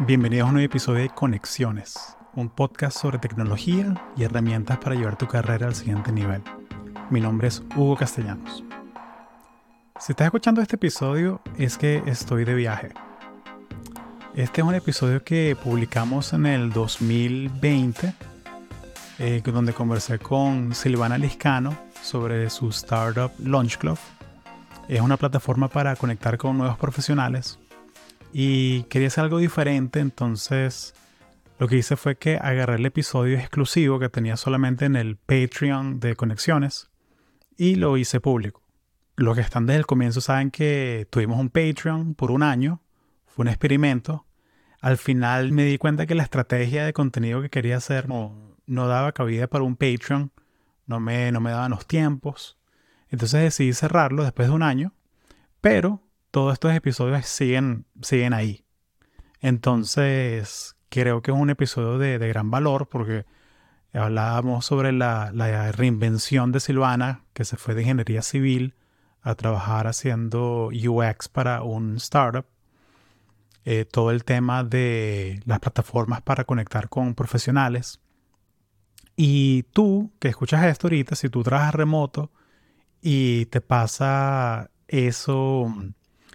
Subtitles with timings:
[0.00, 5.18] Bienvenidos a un nuevo episodio de Conexiones, un podcast sobre tecnología y herramientas para llevar
[5.18, 6.42] tu carrera al siguiente nivel.
[7.10, 8.64] Mi nombre es Hugo Castellanos.
[10.00, 12.94] Si estás escuchando este episodio es que estoy de viaje.
[14.34, 18.14] Este es un episodio que publicamos en el 2020,
[19.18, 23.98] eh, donde conversé con Silvana Liscano sobre su startup Launch Club.
[24.88, 27.58] Es una plataforma para conectar con nuevos profesionales
[28.32, 30.94] y quería hacer algo diferente, entonces
[31.58, 36.00] lo que hice fue que agarré el episodio exclusivo que tenía solamente en el Patreon
[36.00, 36.90] de Conexiones
[37.56, 38.62] y lo hice público.
[39.16, 42.82] Los que están desde el comienzo saben que tuvimos un Patreon por un año,
[43.26, 44.26] fue un experimento.
[44.80, 48.88] Al final me di cuenta que la estrategia de contenido que quería hacer no, no
[48.88, 50.32] daba cabida para un Patreon,
[50.86, 52.58] no me, no me daban los tiempos.
[53.08, 54.94] Entonces decidí cerrarlo después de un año,
[55.60, 58.64] pero todos estos episodios siguen, siguen ahí.
[59.40, 63.26] Entonces, creo que es un episodio de, gran valor porque
[63.92, 65.30] hablábamos sobre la,
[65.72, 68.74] reinvención de Silvana, que se fue de ingeniería civil
[69.20, 72.46] a trabajar haciendo UX para un startup.
[73.64, 78.00] Eh, todo el tema de las plataformas para conectar con profesionales.
[79.16, 82.32] Y tú, que escuchas esto ahorita, si tú trabajas remoto
[83.02, 85.72] y te pasa eso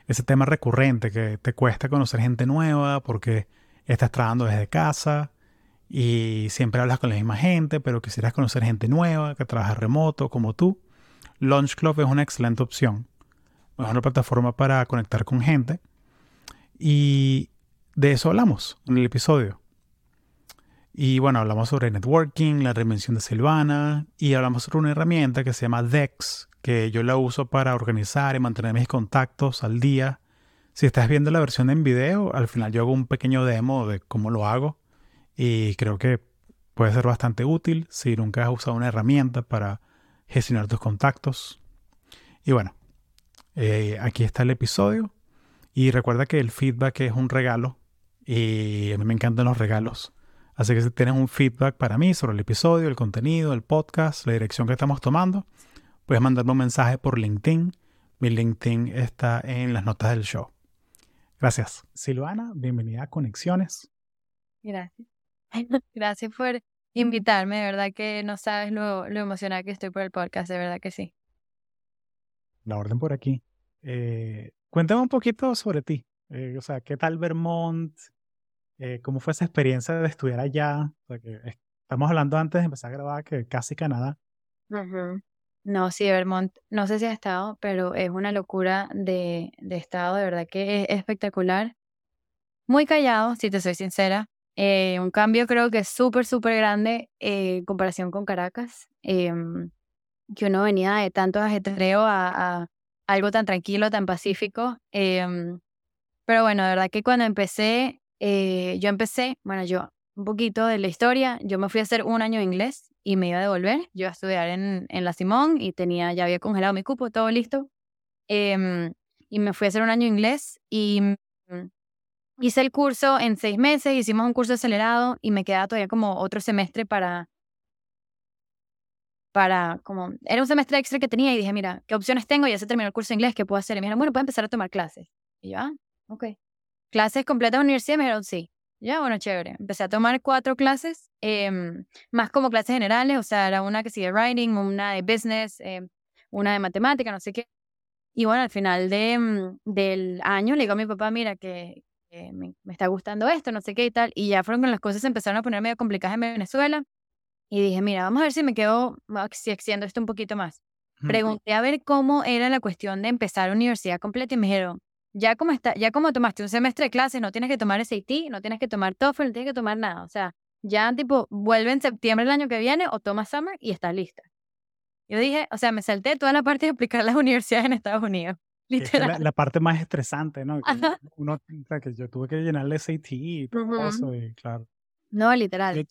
[0.08, 3.47] ese tema recurrente que te cuesta conocer gente nueva porque
[3.86, 5.31] estás trabajando desde casa
[5.89, 10.30] y siempre hablas con la misma gente, pero quisieras conocer gente nueva que trabaja remoto
[10.30, 10.80] como tú.
[11.39, 13.08] Launch Club es una excelente opción.
[13.78, 15.80] Es una plataforma para conectar con gente.
[16.80, 17.50] Y
[17.95, 19.61] de eso hablamos en el episodio.
[20.94, 25.53] Y bueno, hablamos sobre networking, la reinvención de Silvana y hablamos sobre una herramienta que
[25.53, 30.19] se llama Dex, que yo la uso para organizar y mantener mis contactos al día.
[30.73, 34.01] Si estás viendo la versión en video, al final yo hago un pequeño demo de
[34.01, 34.77] cómo lo hago
[35.38, 36.19] y creo que
[36.73, 39.79] puede ser bastante útil si nunca has usado una herramienta para
[40.25, 41.61] gestionar tus contactos.
[42.44, 42.75] Y bueno,
[43.56, 45.13] eh, aquí está el episodio
[45.73, 47.79] y recuerda que el feedback es un regalo
[48.25, 50.11] y a mí me encantan los regalos.
[50.53, 54.27] Así que si tienes un feedback para mí sobre el episodio, el contenido, el podcast,
[54.27, 55.47] la dirección que estamos tomando,
[56.07, 57.73] puedes mandarme un mensaje por LinkedIn.
[58.19, 60.53] Mi LinkedIn está en las notas del show.
[61.40, 61.85] Gracias.
[61.94, 63.91] Silvana, bienvenida a Conexiones.
[64.63, 65.07] Gracias.
[65.94, 66.62] Gracias por
[66.94, 67.57] invitarme.
[67.57, 70.50] De verdad que no sabes lo, lo emocionada que estoy por el podcast.
[70.50, 71.13] De verdad que sí.
[72.63, 73.44] La orden por aquí.
[73.84, 76.06] Eh, cuéntame un poquito sobre ti.
[76.29, 77.94] Eh, o sea, ¿qué tal Vermont?
[78.78, 80.89] Eh, ¿Cómo fue esa experiencia de estudiar allá?
[81.81, 84.18] estamos hablando antes de empezar a grabar que casi Canadá.
[85.67, 90.23] No, sí, Vermont, no sé si ha estado, pero es una locura de, estado, de
[90.23, 91.75] verdad que es espectacular.
[92.67, 94.27] Muy callado, si te soy sincera.
[94.56, 99.72] Eh, un cambio creo que es súper, súper grande eh, en comparación con Caracas, em,
[100.35, 102.67] que uno venía de tanto ajetreo a, a,
[103.07, 104.77] algo tan tranquilo, tan pacífico.
[104.94, 105.59] Em,
[106.25, 110.79] pero bueno, de verdad que cuando empecé, eh, yo empecé, bueno, yo un poquito de
[110.79, 113.41] la historia, yo me fui a hacer un año de inglés y me iba a
[113.41, 113.79] devolver.
[113.94, 117.09] Yo iba a estudiar en, en la Simón y tenía, ya había congelado mi cupo,
[117.09, 117.69] todo listo.
[118.28, 118.94] Em,
[119.29, 121.69] y me fui a hacer un año inglés y mm,
[122.41, 126.18] hice el curso en seis meses, hicimos un curso acelerado y me quedaba todavía como
[126.18, 127.29] otro semestre para,
[129.31, 132.45] para, como, era un semestre extra que tenía y dije, mira, ¿qué opciones tengo?
[132.47, 133.78] Ya se terminó el curso de inglés, ¿qué puedo hacer?
[133.78, 135.07] Y me dijeron, bueno, puedo empezar a tomar clases.
[135.41, 135.72] Y yo, ah,
[136.09, 136.25] ok.
[136.91, 137.97] ¿Clases completas de universidad?
[137.97, 138.51] Me dijeron, sí.
[138.79, 139.55] Ya, bueno, chévere.
[139.59, 143.89] Empecé a tomar cuatro clases, em, más como clases generales, o sea, era una que
[143.89, 145.89] sigue writing, una de business, em,
[146.29, 147.47] una de matemática, no sé qué.
[148.15, 151.83] Y bueno, al final de, mm, del año le digo a mi papá, mira, que,
[152.33, 154.11] me, está gustando esto, no sé qué y tal.
[154.15, 156.83] Y ya fueron con las cosas empezaron a poner medio complicadas en Venezuela.
[157.49, 158.97] Y dije, mira, vamos a ver si me quedo,
[159.31, 160.61] si extiendo esto un poquito más.
[161.07, 164.79] Pregunté a ver cómo era la cuestión de empezar universidad completa y me dijeron,
[165.17, 168.29] ya como está, ya como tomaste un semestre de clases, no tienes que tomar SAT,
[168.29, 170.03] no tienes que tomar TOEFL, no tienes que tomar nada.
[170.03, 173.71] O sea, ya tipo, vuelve en septiembre del año que viene o toma summer y
[173.71, 174.21] estás lista.
[175.09, 178.03] Yo dije, o sea, me salté toda la parte de aplicar las universidades en Estados
[178.03, 178.38] Unidos.
[178.69, 179.24] Literal.
[179.24, 180.59] La, parte más estresante, ¿no?
[181.15, 181.39] uno,
[181.81, 184.68] que yo tuve que llenar el SAT y todo eso, y claro.
[185.09, 185.88] No, literal.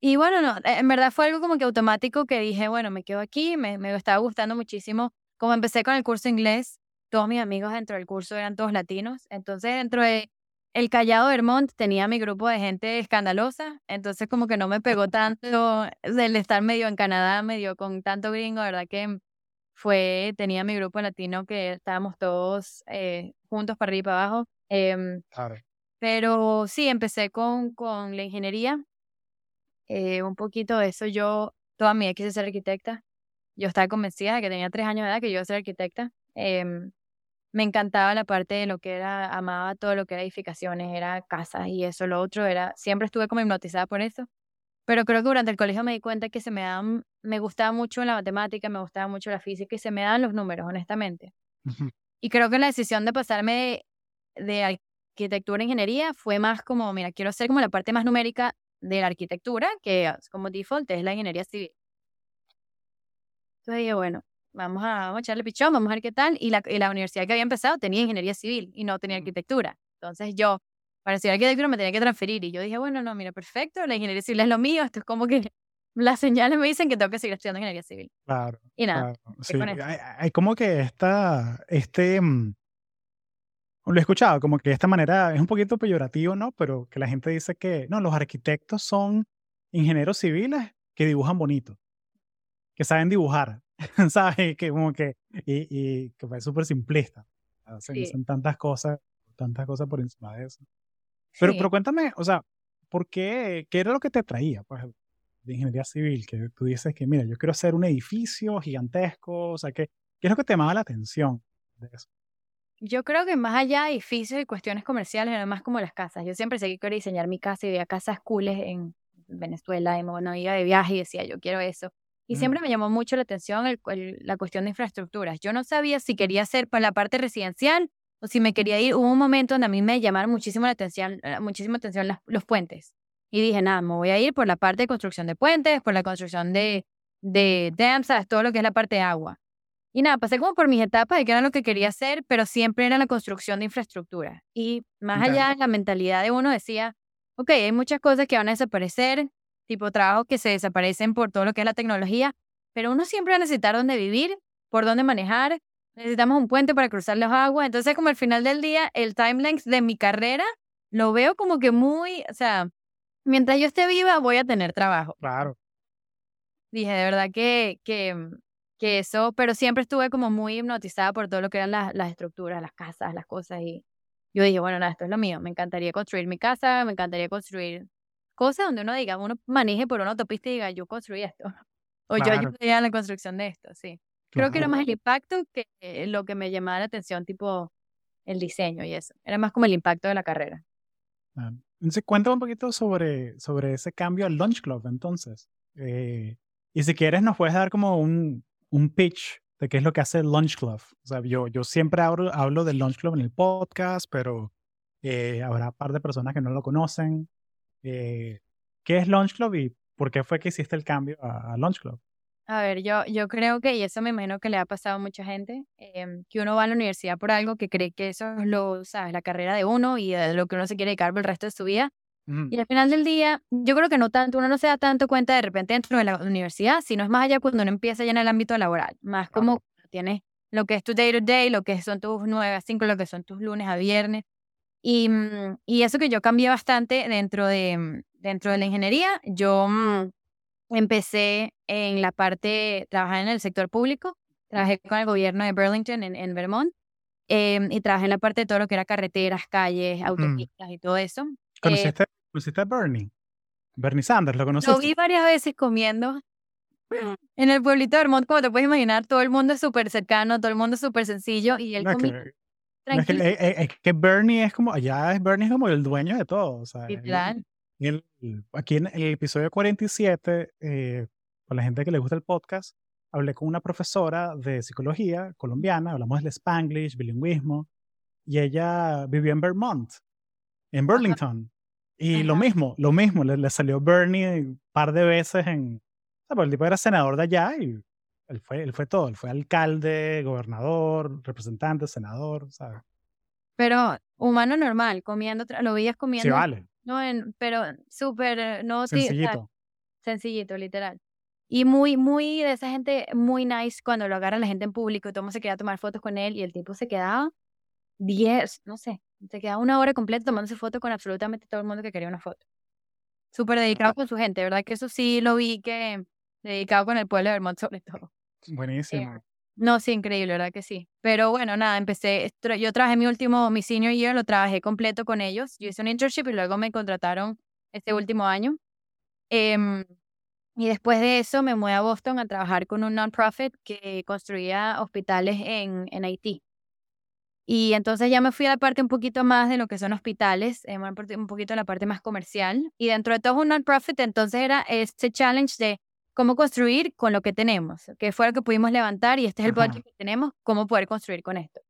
[0.00, 3.20] Y bueno, no, en verdad fue algo como que automático que dije, bueno, me quedo
[3.20, 5.12] aquí, me, me estaba gustando muchísimo.
[5.36, 6.79] Como empecé con el curso inglés,
[7.10, 9.26] todos mis amigos dentro del curso eran todos latinos.
[9.30, 10.30] Entonces, dentro de
[10.74, 13.80] el Callado Vermont tenía mi grupo de gente escandalosa.
[13.88, 18.30] Entonces, como que no me pegó tanto el estar medio en Canadá, medio con tanto
[18.32, 18.86] gringo, ¿verdad?
[18.88, 19.18] Que
[19.74, 24.44] fue, tenía mi grupo latino que estábamos todos eh, juntos para arriba y para abajo.
[24.68, 25.22] Em,
[25.98, 28.82] Pero sí, empecé con, con la ingeniería.
[29.88, 31.06] Eh, un poquito de eso.
[31.06, 33.02] Yo toda mi vida quise ser arquitecta.
[33.56, 35.56] Yo estaba convencida de que tenía tres años de edad que yo iba a ser
[35.56, 36.12] arquitecta.
[37.52, 41.22] Me encantaba la parte de lo que era, amaba todo lo que era edificaciones, era
[41.22, 44.26] casas y eso, lo otro era, siempre estuve como hipnotizada por eso.
[44.86, 47.72] Pero creo que durante el colegio me di cuenta que se me dan, me gustaba
[47.72, 51.32] mucho la matemática, me gustaba mucho la física y se me dan los números, honestamente.
[52.20, 53.84] Y creo que la decisión de pasarme
[54.36, 54.80] de, de
[55.16, 59.00] arquitectura a ingeniería fue más como, mira, quiero hacer como la parte más numérica de
[59.00, 61.72] la arquitectura, que como default es la ingeniería civil.
[63.60, 66.36] Entonces dije, bueno, vamos a, vamos a echarle pichón, vamos a ver qué tal.
[66.40, 69.76] Y la, y la universidad que había empezado tenía ingeniería civil y no tenía arquitectura.
[70.00, 70.58] Entonces yo,
[71.02, 72.44] para estudiar arquitectura me tenía que transferir.
[72.44, 74.82] Y yo dije, bueno, no, mira, perfecto, la ingeniería civil es lo mío.
[74.82, 75.52] Esto es como que
[75.94, 78.10] las señales me dicen que tengo que seguir estudiando ingeniería civil.
[78.26, 78.58] Claro.
[78.76, 79.14] Y nada.
[79.42, 82.54] Sí, hay, hay, como que esta, este, mm,
[83.86, 86.52] lo he escuchado, como que de esta manera es un poquito peyorativo, ¿no?
[86.52, 89.26] Pero que la gente dice que, no, los arquitectos son
[89.72, 91.78] ingenieros civiles que dibujan bonito,
[92.74, 93.62] que saben dibujar,
[94.10, 94.56] ¿sabes?
[94.56, 95.16] Que como que,
[95.46, 97.26] y, y que es súper simplista.
[97.78, 98.98] Se dicen tantas cosas,
[99.36, 100.64] tantas cosas por encima de eso.
[101.38, 102.42] Pero, pero cuéntame, o sea,
[102.88, 103.66] ¿por qué?
[103.70, 104.84] ¿Qué era lo que te traía, pues,
[105.42, 106.26] de ingeniería civil?
[106.26, 109.88] Que tú dices que, mira, yo quiero hacer un edificio gigantesco, o sea, ¿qué,
[110.20, 111.40] qué es lo que te llamaba la atención
[111.76, 112.08] de eso?
[112.80, 116.24] Yo creo que más allá de edificios y cuestiones comerciales, además como las casas.
[116.26, 118.94] Yo siempre seguí quería diseñar mi casa y veía casas cooles en
[119.28, 121.92] Venezuela y bueno, iba de viaje y decía, yo quiero eso.
[122.30, 123.66] Y siempre me llamó mucho la atención
[124.20, 125.40] la cuestión de infraestructuras.
[125.40, 127.90] Yo no sabía si quería hacer para la parte residencial
[128.20, 128.94] o si me quería ir.
[128.94, 132.44] Hubo un momento donde a mí me llamaron muchísimo la atención, eh, muchísima atención los
[132.44, 132.94] puentes.
[133.32, 135.92] Y dije, nada, me voy a ir por la parte de construcción de puentes, por
[135.92, 136.86] la construcción de,
[137.20, 139.40] de dams, todo lo que es la parte de agua.
[139.92, 142.46] Y nada, pasé como por mis etapas de qué era lo que quería hacer, pero
[142.46, 144.44] siempre era la construcción de infraestructura.
[144.54, 146.94] Y más allá la mentalidad de uno decía,
[147.34, 149.30] ok, hay muchas cosas que van a desaparecer,
[149.70, 152.32] tipo trabajos que se desaparecen por todo lo que es la tecnología,
[152.74, 154.36] pero uno siempre va a necesitar dónde vivir,
[154.68, 155.60] por dónde manejar,
[155.94, 157.66] necesitamos un puente para cruzar las aguas.
[157.66, 160.44] Entonces, como al final del día, el timeline de mi carrera
[160.90, 162.68] lo veo como que muy, o sea,
[163.24, 165.14] mientras yo esté viva voy a tener trabajo.
[165.20, 165.56] Claro.
[166.72, 168.16] Dije, de verdad que, que
[168.80, 172.10] que eso, pero siempre estuve como muy hipnotizada por todo lo que eran las, las
[172.10, 173.84] estructuras, las casas, las cosas y
[174.32, 177.28] yo dije, bueno, nada, esto es lo mío, me encantaría construir mi casa, me encantaría
[177.28, 177.86] construir
[178.40, 181.44] cosas donde uno diga, uno maneje por una autopista y diga, yo construí esto,
[182.08, 184.00] o yo ayudé a la construcción de esto, sí.
[184.30, 185.66] Creo que era más el impacto que
[186.06, 187.70] lo que me llamaba la atención, tipo
[188.24, 189.12] el diseño y eso.
[189.24, 190.64] Era más como el impacto de la carrera.
[191.80, 195.50] Entonces, cuéntame un poquito sobre, sobre ese cambio al Lunch Club, entonces.
[195.74, 196.36] Eh,
[196.72, 200.00] y si quieres, nos puedes dar como un, un pitch de qué es lo que
[200.00, 200.80] hace el Lunch Club.
[200.80, 204.52] O sea, yo, yo siempre hablo, hablo del Lunch Club en el podcast, pero
[205.02, 207.28] eh, habrá un par de personas que no lo conocen.
[207.82, 208.40] Eh,
[208.84, 212.00] ¿Qué es Lunch Club y por qué fue que hiciste el cambio a, Lunch Club?
[212.46, 214.98] A ver, yo, yo creo que, y eso me imagino que le ha pasado a
[214.98, 218.32] mucha gente, em, que uno va a la universidad por algo que cree que eso
[218.40, 221.12] es lo, sabes, la carrera de uno y de lo que uno se quiere dedicar
[221.12, 221.90] por el resto de su vida.
[222.48, 225.08] Y al final del día, yo creo que no tanto, uno no se da tanto
[225.08, 228.12] cuenta de repente dentro de la universidad, sino es más allá cuando uno empieza ya
[228.12, 231.62] en el ámbito laboral, más como tienes lo que es tu day to day, lo
[231.62, 234.24] que son tus 9 a 5, lo que son tus lunes a viernes.
[234.82, 239.20] Y, mm, y eso que yo cambié bastante dentro de, mm, dentro de la ingeniería,
[239.24, 240.10] yo mm,
[240.70, 244.16] empecé en la parte, trabajar en el sector público,
[244.48, 246.72] trabajé con el gobierno de Burlington en, en Vermont,
[247.28, 250.78] em, y trabajé en la parte de todo lo que era carreteras, calles, autopistas y
[250.78, 251.26] todo eso.
[251.60, 253.10] ¿Conociste, ¿Conociste a Bernie?
[253.76, 254.72] Bernie Sanders, ¿lo conociste?
[254.72, 256.20] Lo vi varias veces comiendo
[257.36, 260.40] en el pueblito de Vermont, como te puedes imaginar, todo el mundo es súper cercano,
[260.40, 262.24] todo el mundo es súper sencillo y él comía
[262.86, 265.82] es, que, eh, eh, es, que, Bernie es como, allá es Bernie es como el
[265.82, 266.60] dueño de todo.
[266.60, 266.86] O sea,
[268.52, 271.06] aquí en el episodio 47, eh,
[271.46, 272.76] con la gente que le gusta el podcast,
[273.12, 277.68] hablé con una profesora de psicología colombiana, hablamos del Spanglish, bilingüismo,
[278.24, 279.90] y ella vivió en Vermont,
[280.72, 281.50] en Burlington.
[281.98, 285.82] Y lo mismo, lo mismo, le, salió Bernie un par de veces en...
[286.28, 287.78] O sea, el tipo era senador de allá y
[288.30, 292.80] él fue, él fue todo, él fue alcalde, gobernador, representante, senador, ¿sabes?
[293.56, 296.22] Pero humano normal, comiendo, lo veías comiendo.
[296.22, 296.66] Sí, vale.
[296.84, 299.50] No, en, pero súper, eh, no, sencillito.
[300.00, 300.98] sencillito, literal.
[301.48, 305.08] Y muy, muy de esa gente, muy nice cuando lo agarra la gente en público
[305.08, 307.30] y todo se queda a tomar fotos con él y el tipo se quedaba
[307.98, 311.82] 10, no sé, se queda una hora completa tomándose foto con absolutamente todo el mundo
[311.82, 312.46] que quería una foto.
[313.32, 314.62] Súper dedicado con su gente, ¿verdad?
[314.64, 316.04] Que eso sí lo vi que
[316.42, 318.12] dedicado con el pueblo de Vermont sobre todo.
[318.46, 319.22] Buenísimo.
[319.56, 320.88] No, sí, increíble, ¿verdad que sí?
[321.02, 325.20] Pero bueno, nada, empecé, yo trabajé mi último, mi senior year, lo trabajé completo con
[325.20, 325.56] ellos.
[325.58, 327.38] Yo hice un internship y luego me contrataron
[327.72, 328.56] este último año.
[329.30, 329.84] Em,
[330.56, 334.78] y después de eso me mudé a Boston a trabajar con un non-profit que construía
[334.82, 336.42] hospitales en, en Haití.
[337.46, 339.92] Y entonces ya me fui a la parte un poquito más de lo que son
[339.92, 342.72] hospitales, eh, un poquito a la parte más comercial.
[342.78, 345.80] Y dentro de todo un non-profit, entonces era este challenge de
[346.14, 349.46] cómo construir con lo que tenemos, que fue lo que pudimos levantar y este es
[349.46, 351.60] el budget que tenemos, cómo poder construir con esto.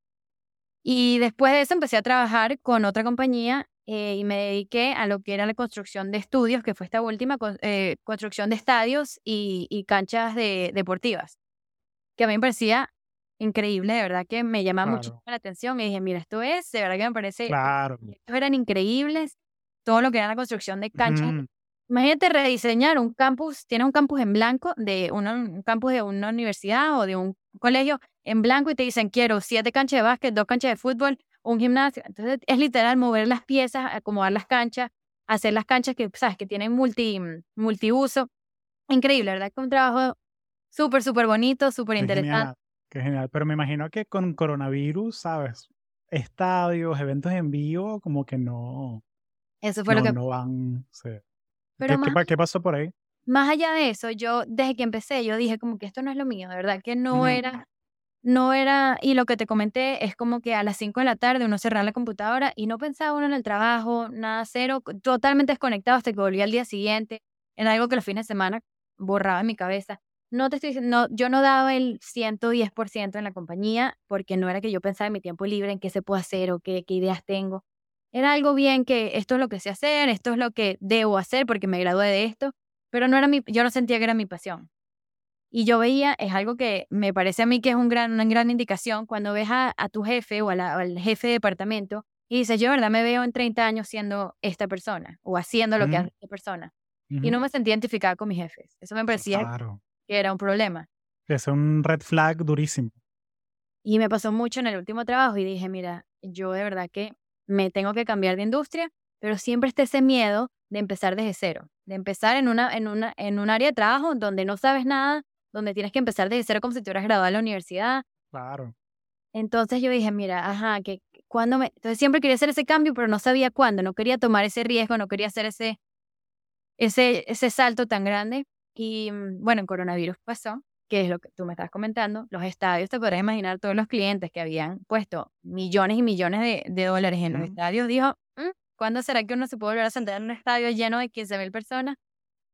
[0.83, 5.07] Y después de eso empecé a trabajar con otra compañía eh, y me dediqué a
[5.07, 9.21] lo que era la construcción de estudios, que fue esta última, eh, construcción de estadios
[9.25, 11.39] y, canchas de, deportivas,
[12.17, 12.91] que a mí me parecía
[13.39, 16.83] increíble, de verdad que me llamaba mucho la atención y dije, mira, esto es, de
[16.83, 17.99] verdad que me parece, claro.
[18.11, 19.39] estos eran increíbles,
[19.85, 21.47] todo lo que era la construcción de canchas.
[21.91, 26.97] Imagínate rediseñar un campus, tienes un campus en blanco de un campus de una universidad
[26.97, 30.47] o de un colegio en blanco y te dicen quiero siete canchas de básquet, dos
[30.47, 32.05] canchas de fútbol, un gimnasio.
[32.07, 34.93] Entonces es literal mover las piezas, acomodar las canchas,
[35.27, 37.21] hacer las canchas que, sabes, que tienen multi,
[37.57, 38.31] multiuso.
[38.89, 39.51] Increíble, ¿verdad?
[39.53, 40.17] Que un trabajo
[40.69, 42.55] súper, súper bonito, súper interesante.
[42.89, 45.69] Qué genial, pero me imagino que con coronavirus, ¿sabes?
[46.09, 49.03] Estadios, eventos en vivo, como que no.
[49.61, 50.13] Eso fue lo que.
[50.13, 50.87] No van.
[51.81, 52.91] Pero ¿Qué, pasó por ahí?
[53.27, 56.17] Más allá de eso, yo desde que empecé, yo dije como que esto no es
[56.17, 57.67] lo mío, de verdad que no era
[58.23, 61.17] no era, y lo que te comenté es como que a las 5 de la
[61.17, 65.53] tarde uno cerraba la computadora y no pensaba uno en el trabajo, nada, cero, totalmente
[65.53, 67.23] desconectado hasta que volvía al día siguiente,
[67.57, 68.61] en algo que los fines de semana
[68.99, 70.01] borraba en mi cabeza.
[70.31, 74.61] No te estoy diciendo, yo no daba el 110% en la compañía porque no era
[74.61, 76.95] que yo pensaba en mi tiempo libre, en qué se puede hacer o qué, qué
[76.95, 77.65] ideas tengo.
[78.13, 81.19] Era algo bien que esto es lo que sé hacer, esto es lo que debo
[81.19, 82.53] hacer porque me gradué de esto,
[82.91, 84.69] pero no era mi, yo no sentía que era mi pasión.
[85.53, 88.25] Y yo veía, es algo que me parece a mí que es un gran, una
[88.25, 92.71] gran indicación, cuando ves a, tu jefe o, al jefe de departamento y dices, yo
[92.71, 96.29] verdad me veo en 30 años siendo esta persona o haciendo lo que hace esta
[96.29, 96.73] persona.
[97.09, 98.77] Y no me sentía identificada con mis jefes.
[98.81, 99.41] Eso me parecía
[100.07, 100.89] que era un problema.
[101.27, 102.91] Es un red flag durísimo.
[103.83, 107.13] Y me pasó mucho en el último trabajo y dije, mira, yo de verdad que
[107.51, 111.69] me tengo que cambiar de industria, pero siempre está ese miedo de empezar desde cero,
[111.85, 115.23] de empezar en, una, en, una, en un área de trabajo donde no sabes nada,
[115.53, 118.05] donde tienes que empezar desde cero como si te hubieras graduado en la universidad.
[118.31, 118.75] Claro.
[119.33, 121.67] Entonces yo dije, mira, ajá, que cuando me...
[121.67, 124.97] Entonces siempre quería hacer ese cambio, pero no sabía cuándo, no quería tomar ese riesgo,
[124.97, 125.79] no quería hacer ese,
[126.79, 128.45] ese, ese salto tan grande.
[128.75, 132.45] Y mm, bueno, en coronavirus pasó, que es lo que tú me estás comentando, los
[132.45, 136.87] estadios, te podrás imaginar todos los clientes que habían puesto millones y millones de, de
[136.87, 140.17] dólares en los estadios, dijo, mm, ¿cuándo será que uno se puede volver a sentar
[140.19, 141.97] en un estadio lleno de 15 mil personas?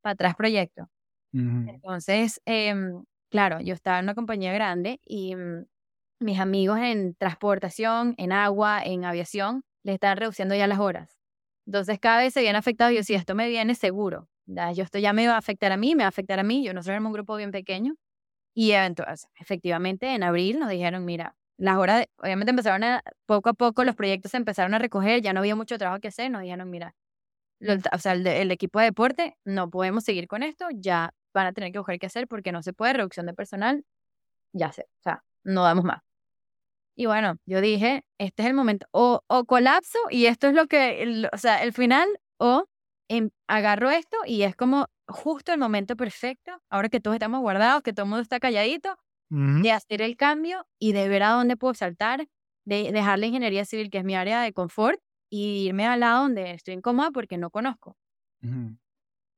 [0.03, 0.89] Para atrás proyecto.
[1.67, 5.67] Entonces, em, claro, yo estaba en una compañía grande y mm,
[6.21, 11.17] mis amigos en transportación, en agua, en aviación, le están reduciendo ya las horas.
[11.67, 12.91] Entonces, cada vez se viene afectado.
[12.93, 14.29] Yo, si esto me viene, seguro.
[14.47, 16.65] Yo esto ya me va a afectar a mí, me va a afectar a mí.
[16.65, 17.95] Yo nosotros éramos un grupo bien pequeño.
[18.59, 23.53] Y entonces, efectivamente, en abril nos dijeron, mira, las horas, obviamente empezaron a, poco a
[23.53, 26.41] poco los proyectos se empezaron a recoger, ya no había mucho trabajo que hacer, nos
[26.41, 26.95] dijeron, mira,
[27.93, 31.53] o sea, el, el, equipo de deporte, no podemos seguir con esto, ya van a
[31.53, 33.85] tener que buscar qué hacer porque no se puede, reducción de personal,
[34.53, 36.01] ya sé, o sea, no damos más.
[36.97, 40.67] Y bueno, yo dije, este es el momento, o, o colapso y esto es lo
[40.67, 42.09] que, o sea, el final,
[42.39, 42.65] o
[43.09, 47.83] em, agarro esto y es como justo el momento perfecto, ahora que todos estamos guardados,
[47.83, 48.97] que todo el mundo está calladito,
[49.29, 52.29] de hacer el cambio y de ver a dónde puedo saltar,
[52.65, 56.23] de dejar la ingeniería civil, que es mi área de confort, y irme al lado
[56.23, 57.97] donde estoy incómoda porque no conozco.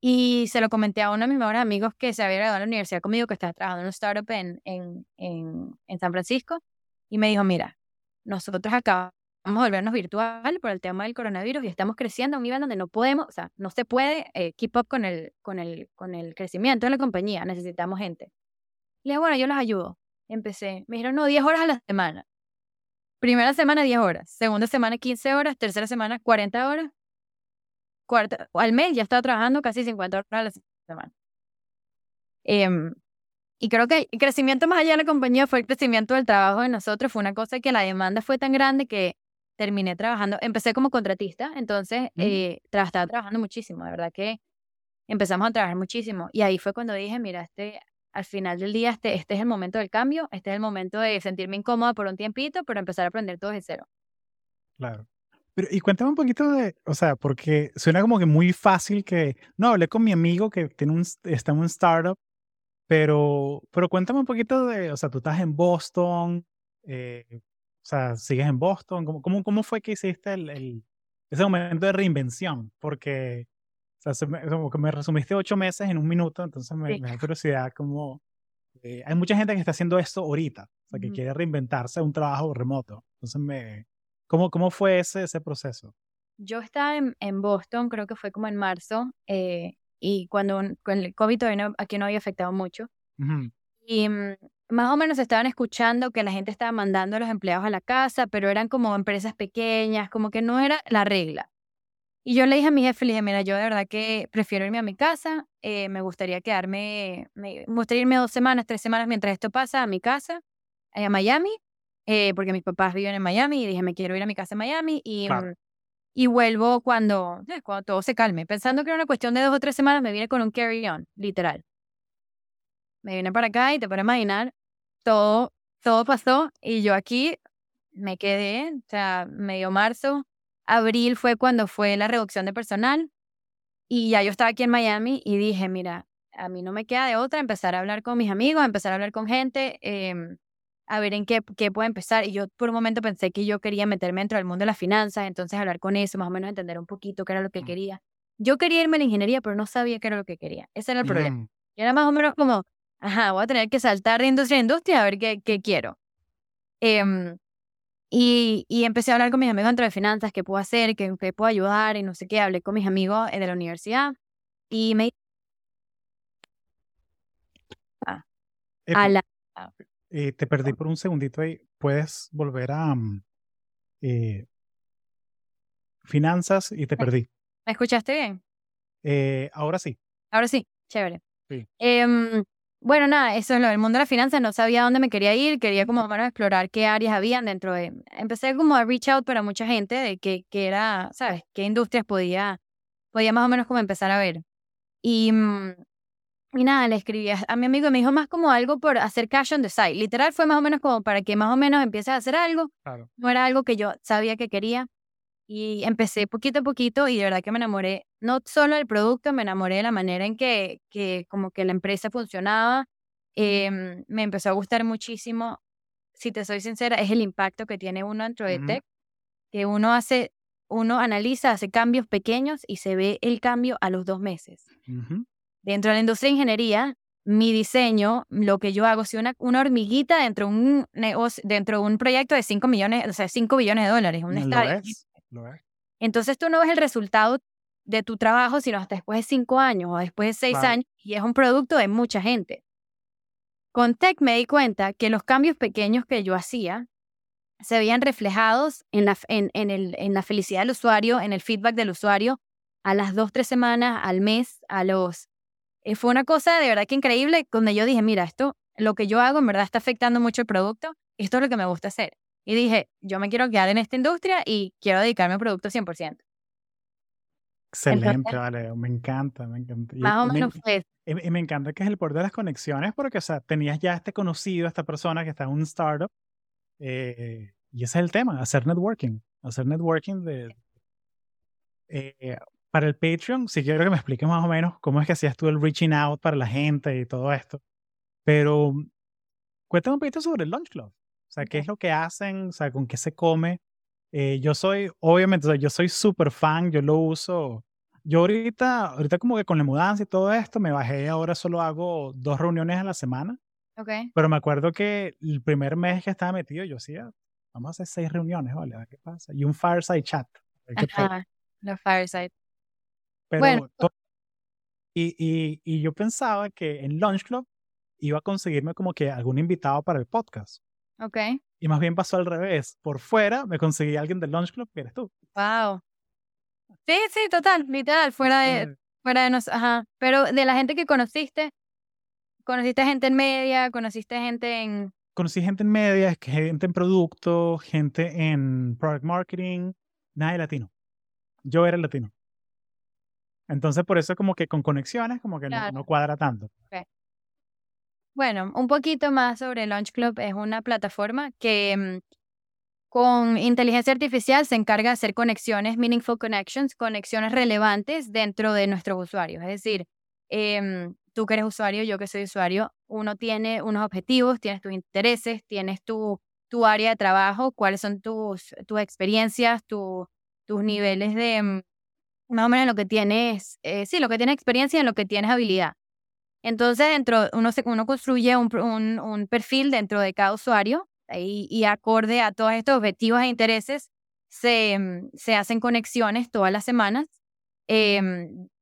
[0.01, 2.63] Y se lo comenté a uno de mis mejores amigos que se había graduado en
[2.63, 5.07] la universidad conmigo, que estaba trabajando en un startup en, en,
[5.87, 6.63] en, San Francisco,
[7.09, 7.79] y me dijo, mira,
[8.25, 9.15] nosotros acá
[9.49, 12.61] vamos a volvernos virtual por el tema del coronavirus y estamos creciendo a un nivel
[12.61, 15.89] donde no podemos, o sea, no se puede eh, keep up con el, con, el,
[15.95, 18.33] con el crecimiento de la compañía, necesitamos gente.
[19.05, 19.99] Le dije, bueno, yo los ayudo.
[20.29, 22.27] Empecé, me dijeron, no, 10 horas a la semana.
[23.21, 24.31] Primera semana, 10 horas.
[24.31, 25.57] Segunda semana, 15 horas.
[25.59, 26.93] Tercera semana, 40 horas
[28.09, 30.51] cuarta, al mes ya estaba trabajando casi 50 horas a la
[30.87, 31.13] semana.
[32.45, 32.95] Em,
[33.61, 36.63] y creo que el crecimiento más allá de la compañía fue el crecimiento del trabajo
[36.63, 37.13] de nosotros.
[37.13, 39.17] Fue una cosa que la demanda fue tan grande que
[39.59, 40.39] terminé trabajando.
[40.41, 43.85] Empecé como contratista, entonces eh, estaba trabajando muchísimo.
[43.85, 44.41] De verdad que
[45.09, 46.31] empezamos a trabajar muchísimo.
[46.33, 47.81] Y ahí fue cuando dije, mira, este,
[48.13, 51.01] al final del día, este, este es el momento del cambio, este es el momento
[51.01, 53.85] de sentirme incómoda por un tiempito, pero empezar a aprender todo de cero.
[54.79, 55.07] Claro.
[55.55, 59.37] Pero, y cuéntame un poquito de, o sea, porque suena como que muy fácil que,
[59.57, 62.17] no, hablé con mi amigo que tiene un, está en un startup
[62.87, 66.47] Pero, pero cuéntame un poquito de, o sea, tú estás en Boston,
[66.85, 67.41] eh,
[67.89, 70.85] sea, sigues en Boston, ¿cómo, cómo, cómo fue que hiciste el, el,
[71.31, 72.73] ese momento de reinvención?
[72.79, 73.49] Porque,
[74.07, 77.01] o sea, me, como que me resumiste ocho meses en un minuto, entonces me, Sí.
[77.01, 78.23] me da curiosidad como,
[78.83, 82.13] eh, hay mucha gente que está haciendo esto ahorita, o sea, que quiere reinventarse un
[82.13, 83.05] trabajo remoto.
[83.17, 83.87] Entonces, me,
[84.29, 85.95] ¿cómo, cómo fue ese, ese proceso?
[86.39, 90.99] Yo estaba en, en Boston, creo que fue como en marzo, eh, y cuando con
[90.99, 92.87] el COVID todavía no- aquí no había afectado mucho.
[93.19, 93.51] Ujú,
[93.87, 94.37] Y mm,
[94.71, 97.81] más o menos estaban escuchando que la gente estaba mandando a los empleados a la
[97.81, 101.51] casa, pero eran como empresas pequeñas, como que no era la regla.
[102.25, 104.67] Y yo le dije a mi jefe, le dije, mira, yo de verdad que prefiero
[104.67, 108.83] irme a mi casa, eh, me gustaría quedarme, me, me gustaría irme dos semanas, tres
[108.83, 110.41] semanas mientras esto pasa a mi casa,
[110.95, 111.51] eh, a Miami,
[112.07, 114.55] eh, porque mis papás viven en Miami, y dije, me quiero ir a mi casa
[114.55, 115.53] en Miami y, Claro.
[115.53, 115.55] mm,
[116.15, 118.45] y vuelvo cuando, cuando todo se calme.
[118.47, 121.07] Pensando que era una cuestión de dos o tres semanas, me vine con un carry-on,
[121.17, 121.65] literal.
[123.03, 124.53] Me vine para acá y te puedes imaginar,
[125.03, 125.53] todo,
[125.83, 127.37] todo pasó y yo aquí
[127.93, 130.25] me quedé, o sea, medio marzo,
[130.67, 133.11] abril fue cuando fue la reducción de personal
[133.89, 137.07] y ya yo estaba aquí en Miami y dije, mira, a mí no me queda
[137.07, 140.39] de otra empezar a hablar con mis amigos, empezar a hablar con gente, em,
[140.87, 142.27] a ver en qué, qué puedo empezar.
[142.27, 144.79] Y yo por un momento pensé que yo quería meterme dentro del mundo de las
[144.79, 147.63] finanzas, entonces hablar con eso, más o menos entender un poquito qué era lo que
[147.63, 147.65] Mm.
[147.65, 148.01] quería.
[148.39, 150.69] Yo quería irme a la ingeniería, pero no sabía qué era lo que quería.
[150.75, 151.31] Ese era el problema.
[151.31, 152.65] ujú, Y era más o menos como,
[153.01, 155.99] ajá, voy a tener que saltar de industria a industria a ver qué, qué quiero.
[156.81, 157.39] Em,
[158.11, 161.15] y, y empecé a hablar con mis amigos dentro de finanzas, qué puedo hacer, qué,
[161.21, 162.41] qué puedo ayudar y no sé qué.
[162.41, 164.15] Hablé con mis amigos eh, de la universidad
[164.71, 165.11] y me
[168.07, 168.25] a
[168.87, 169.23] Epa, la...
[170.11, 171.61] eh, te perdí por un segundito ahí.
[171.77, 173.23] ¿Puedes volver a mm,
[174.01, 174.47] eh,
[176.05, 177.29] finanzas y te perdí?
[177.67, 178.43] ¿Me escuchaste bien?
[179.03, 179.99] Eh, ahora sí.
[180.31, 181.21] Ahora sí, chévere.
[181.51, 181.67] Sí.
[181.79, 182.43] Em,
[182.81, 184.41] bueno, nada, eso es lo del mundo de las finanzas.
[184.41, 187.45] No sabía dónde me quería ir, quería como más o menos explorar qué áreas habían
[187.45, 187.93] dentro de...
[188.13, 191.43] Empecé como a reach out para mucha gente de que, que era, ¿sabes?
[191.55, 192.61] ¿Qué industrias podía,
[193.11, 194.43] podía más o menos como empezar a ver?
[195.03, 195.75] Y, mm,
[196.55, 198.97] y nada, le escribí a, a mi amigo y me dijo más como algo por
[198.99, 199.95] hacer cash on the side.
[199.95, 202.71] Literal fue más o menos como para que más o menos empieces a hacer algo.
[202.85, 203.11] Claro.
[203.17, 204.87] No era algo que yo sabía que quería.
[205.51, 209.33] Y empecé poquito a poquito y de verdad que me enamoré, no solo del producto,
[209.33, 212.85] me enamoré de la manera en que, que como que la empresa funcionaba.
[213.35, 215.59] Em, me empezó a gustar muchísimo,
[216.15, 218.67] si te soy sincera, es el impacto que tiene uno dentro de Ujú.
[218.67, 218.85] tech,
[219.53, 220.33] que uno hace,
[220.69, 224.73] uno analiza, hace cambios pequeños y se ve el cambio a los dos meses.
[224.89, 225.25] Ujú,
[225.63, 229.61] Dentro de la industria de ingeniería, mi diseño, lo que yo hago, si una, una
[229.61, 233.57] hormiguita dentro de un negocio, dentro de un proyecto de 5 millones, o sea, 5
[233.57, 234.71] billones de dólares, un Lo estadio.
[234.79, 235.08] es.
[236.01, 237.39] Entonces tú no ves el resultado
[237.85, 241.15] de tu trabajo, sino hasta después de cinco años o después de seis años, y
[241.15, 242.63] es un producto de mucha gente.
[243.73, 246.87] Con Tech me di cuenta que los cambios pequeños que yo hacía
[247.61, 251.41] se veían reflejados en la, en, en el, en la felicidad del usuario, en el
[251.41, 252.41] feedback del usuario,
[252.85, 255.29] a las dos, tres semanas, al mes, a los...
[255.83, 259.07] eh, fue una cosa de verdad que increíble, donde yo dije, mira, esto, lo que
[259.07, 261.89] yo hago en verdad está afectando mucho el producto, esto es lo que me gusta
[261.89, 262.17] hacer.
[262.49, 266.17] Y dije, yo me quiero quedar en esta industria y quiero dedicarme al producto 100%.
[267.71, 268.75] Excelente, Entonces- vale.
[268.75, 269.95] Me encanta, me encanta.
[269.95, 270.87] Y- Más o me- menos fue eso.
[271.05, 273.93] Y, me encanta que es el poder de las conexiones, porque, o sea, tenías ya
[273.95, 276.11] este conocido, esta persona que está en un startup,
[276.79, 280.57] eh, y ese es el tema, hacer networking, hacer networking de...
[281.89, 282.39] eh,
[282.71, 285.37] para el Patreon, sí quiero que me expliques más o menos cómo es que hacías
[285.37, 287.61] tú el reaching out para la gente y todo esto,
[288.25, 288.73] pero
[289.69, 290.93] cuéntame un poquito sobre el Lunch Club,
[291.39, 293.61] sea, qué es lo que hacen, o sea, con qué se come.
[294.13, 297.65] Eh, yo soy, obviamente, o sea, yo soy súper fan, yo lo uso
[298.05, 301.61] yo ahorita, ahorita como que con la mudanza y todo esto, me bajé, ahora solo
[301.61, 303.39] hago dos reuniones a la semana,
[303.77, 303.91] Ok.
[304.15, 307.11] pero me acuerdo que el primer mes que estaba metido, yo hacía,
[307.53, 310.27] vamos a hacer seis reuniones, vale, a ver qué pasa, y un fireside chat.
[310.75, 311.27] Ajá.
[311.61, 312.31] Los fireside.
[313.29, 313.69] Pero Bueno.
[313.77, 313.91] to-
[314.95, 317.47] y, y, y yo pensaba que en Lunch Club
[317.99, 320.63] iba a conseguirme como que algún invitado para el podcast.
[321.01, 321.17] Ok.
[321.61, 322.79] Y más bien pasó al revés.
[322.83, 325.11] Por fuera me conseguí a alguien del Lunch Club, que eres tú.
[325.35, 325.81] Wow.
[326.87, 329.85] Sí, sí, total, literal, fuera de, fuera de nos, ajá.
[329.99, 331.51] Pero de la gente que conociste,
[332.45, 338.31] conociste gente en media, conociste gente en, conocí gente en media, gente en producto, gente
[338.31, 339.73] en product marketing,
[340.15, 340.71] nada de latino.
[341.43, 342.11] Yo era el latino.
[343.49, 345.73] Entonces, por eso como que con conexiones como que no, Claro.
[345.73, 346.49] no cuadra tanto.
[348.19, 350.19] Bueno, un poquito más sobre Launch Club.
[350.19, 351.99] Es una plataforma que mm,
[352.89, 359.05] con inteligencia artificial se encarga de hacer conexiones, meaningful connections, conexiones relevantes dentro de nuestros
[359.05, 359.43] usuarios.
[359.45, 359.87] Es decir,
[360.31, 364.73] em, tú que eres usuario, yo que soy usuario, uno tiene unos objetivos, tienes tus
[364.73, 370.09] intereses, tienes tu, tu área de trabajo, cuáles son tus, tus experiencias, tus
[370.65, 371.63] niveles de, mm,
[372.31, 375.07] más o menos lo que tienes, eh, sí, lo que tienes experiencia en lo que
[375.07, 375.75] tienes habilidad.
[376.43, 378.49] Entonces, dentro, uno, se, uno construye un,
[379.01, 383.91] un, perfil dentro de cada usuario y, acorde a todos estos objetivos e intereses,
[384.29, 387.07] se, mm, se hacen conexiones todas las semanas
[387.69, 388.01] eh,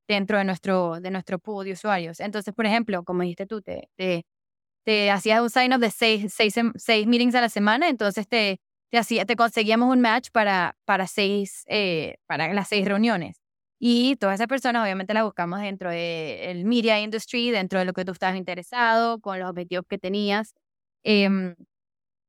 [0.09, 2.21] dentro de nuestro, de nuestro pool de usuarios.
[2.21, 4.25] Entonces, por ejemplo, como dijiste tú, te, te,
[4.85, 8.61] te hacías un sign-up de seis, seis, seis, meetings a la semana, entonces te,
[8.91, 13.46] te, hacía, te conseguíamos un match para, para, seis, eh, para las seis reuniones.
[13.79, 18.05] Y todas esas personas obviamente las buscamos dentro del media industry, dentro de lo que
[18.05, 20.55] tú estabas interesado, con los objetivos que tenías.
[21.05, 21.55] Eh,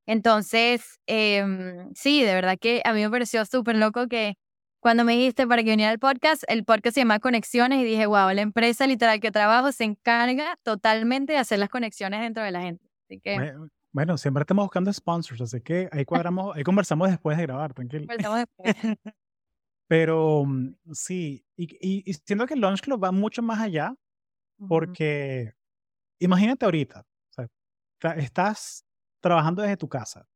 [0.07, 1.45] entonces, eh,
[1.93, 4.35] sí, de verdad que a mí me pareció súper loco que
[4.79, 8.05] cuando me dijiste para que viniera al podcast, el podcast se llama Conexiones y dije,
[8.05, 12.51] wow, la empresa literal que trabajo se encarga totalmente de hacer las conexiones dentro de
[12.51, 12.85] la gente.
[13.03, 13.53] Así que...
[13.91, 18.05] Bueno, siempre estamos buscando sponsors, así que ahí cuadramos, ahí conversamos después de grabar, tranquilo.
[18.07, 18.75] Conversamos después.
[19.87, 23.95] Pero mm, sí, y, y, siento que el Launch Club va mucho más allá,
[24.67, 25.53] porque
[26.19, 28.83] imagínate ahorita, o sea, estás
[29.21, 30.27] trabajando desde tu casa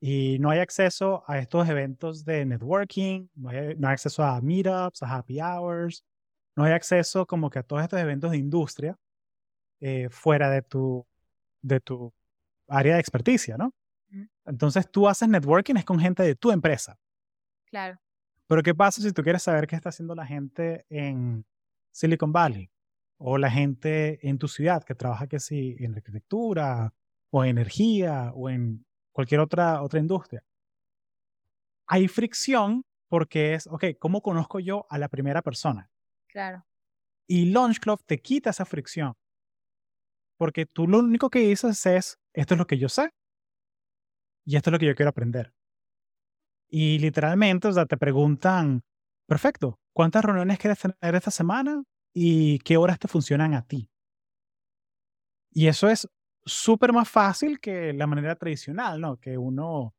[0.00, 4.40] y no hay acceso a estos eventos de networking, no hay, no hay, acceso a
[4.40, 6.04] meetups, a happy hours,
[6.54, 8.96] no hay acceso como que a todos estos eventos de industria
[9.80, 11.06] eh, fuera de tu,
[11.62, 12.12] de tu
[12.68, 13.74] área de experticia, ¿no?
[14.44, 16.98] Entonces tú haces networking es con gente de tu empresa.
[17.66, 17.98] Claro.
[18.48, 21.46] Pero ¿qué pasa si tú quieres saber qué está haciendo la gente en
[21.92, 22.70] Silicon Valley
[23.18, 26.94] o la gente en tu ciudad que trabaja que sí en arquitectura
[27.30, 30.42] o en energía o en cualquier otra, otra industria?
[31.86, 35.90] Hay fricción porque es, ok, ¿cómo conozco yo a la primera persona?
[36.26, 36.64] Claro.
[37.26, 39.14] Y Launch Club te quita esa fricción.
[40.38, 43.10] Porque tú lo único que dices es, esto es lo que yo sé
[44.46, 45.52] y esto es lo que yo quiero aprender.
[46.70, 48.82] Y literalmente, o sea, te preguntan,
[49.26, 51.82] perfecto, ¿cuántas reuniones quieres tener esta semana
[52.14, 53.88] y qué horas te funcionan a ti?
[55.52, 56.08] Y eso es
[56.44, 59.16] súper más fácil que la manera tradicional, ¿no?
[59.18, 59.94] Que uno,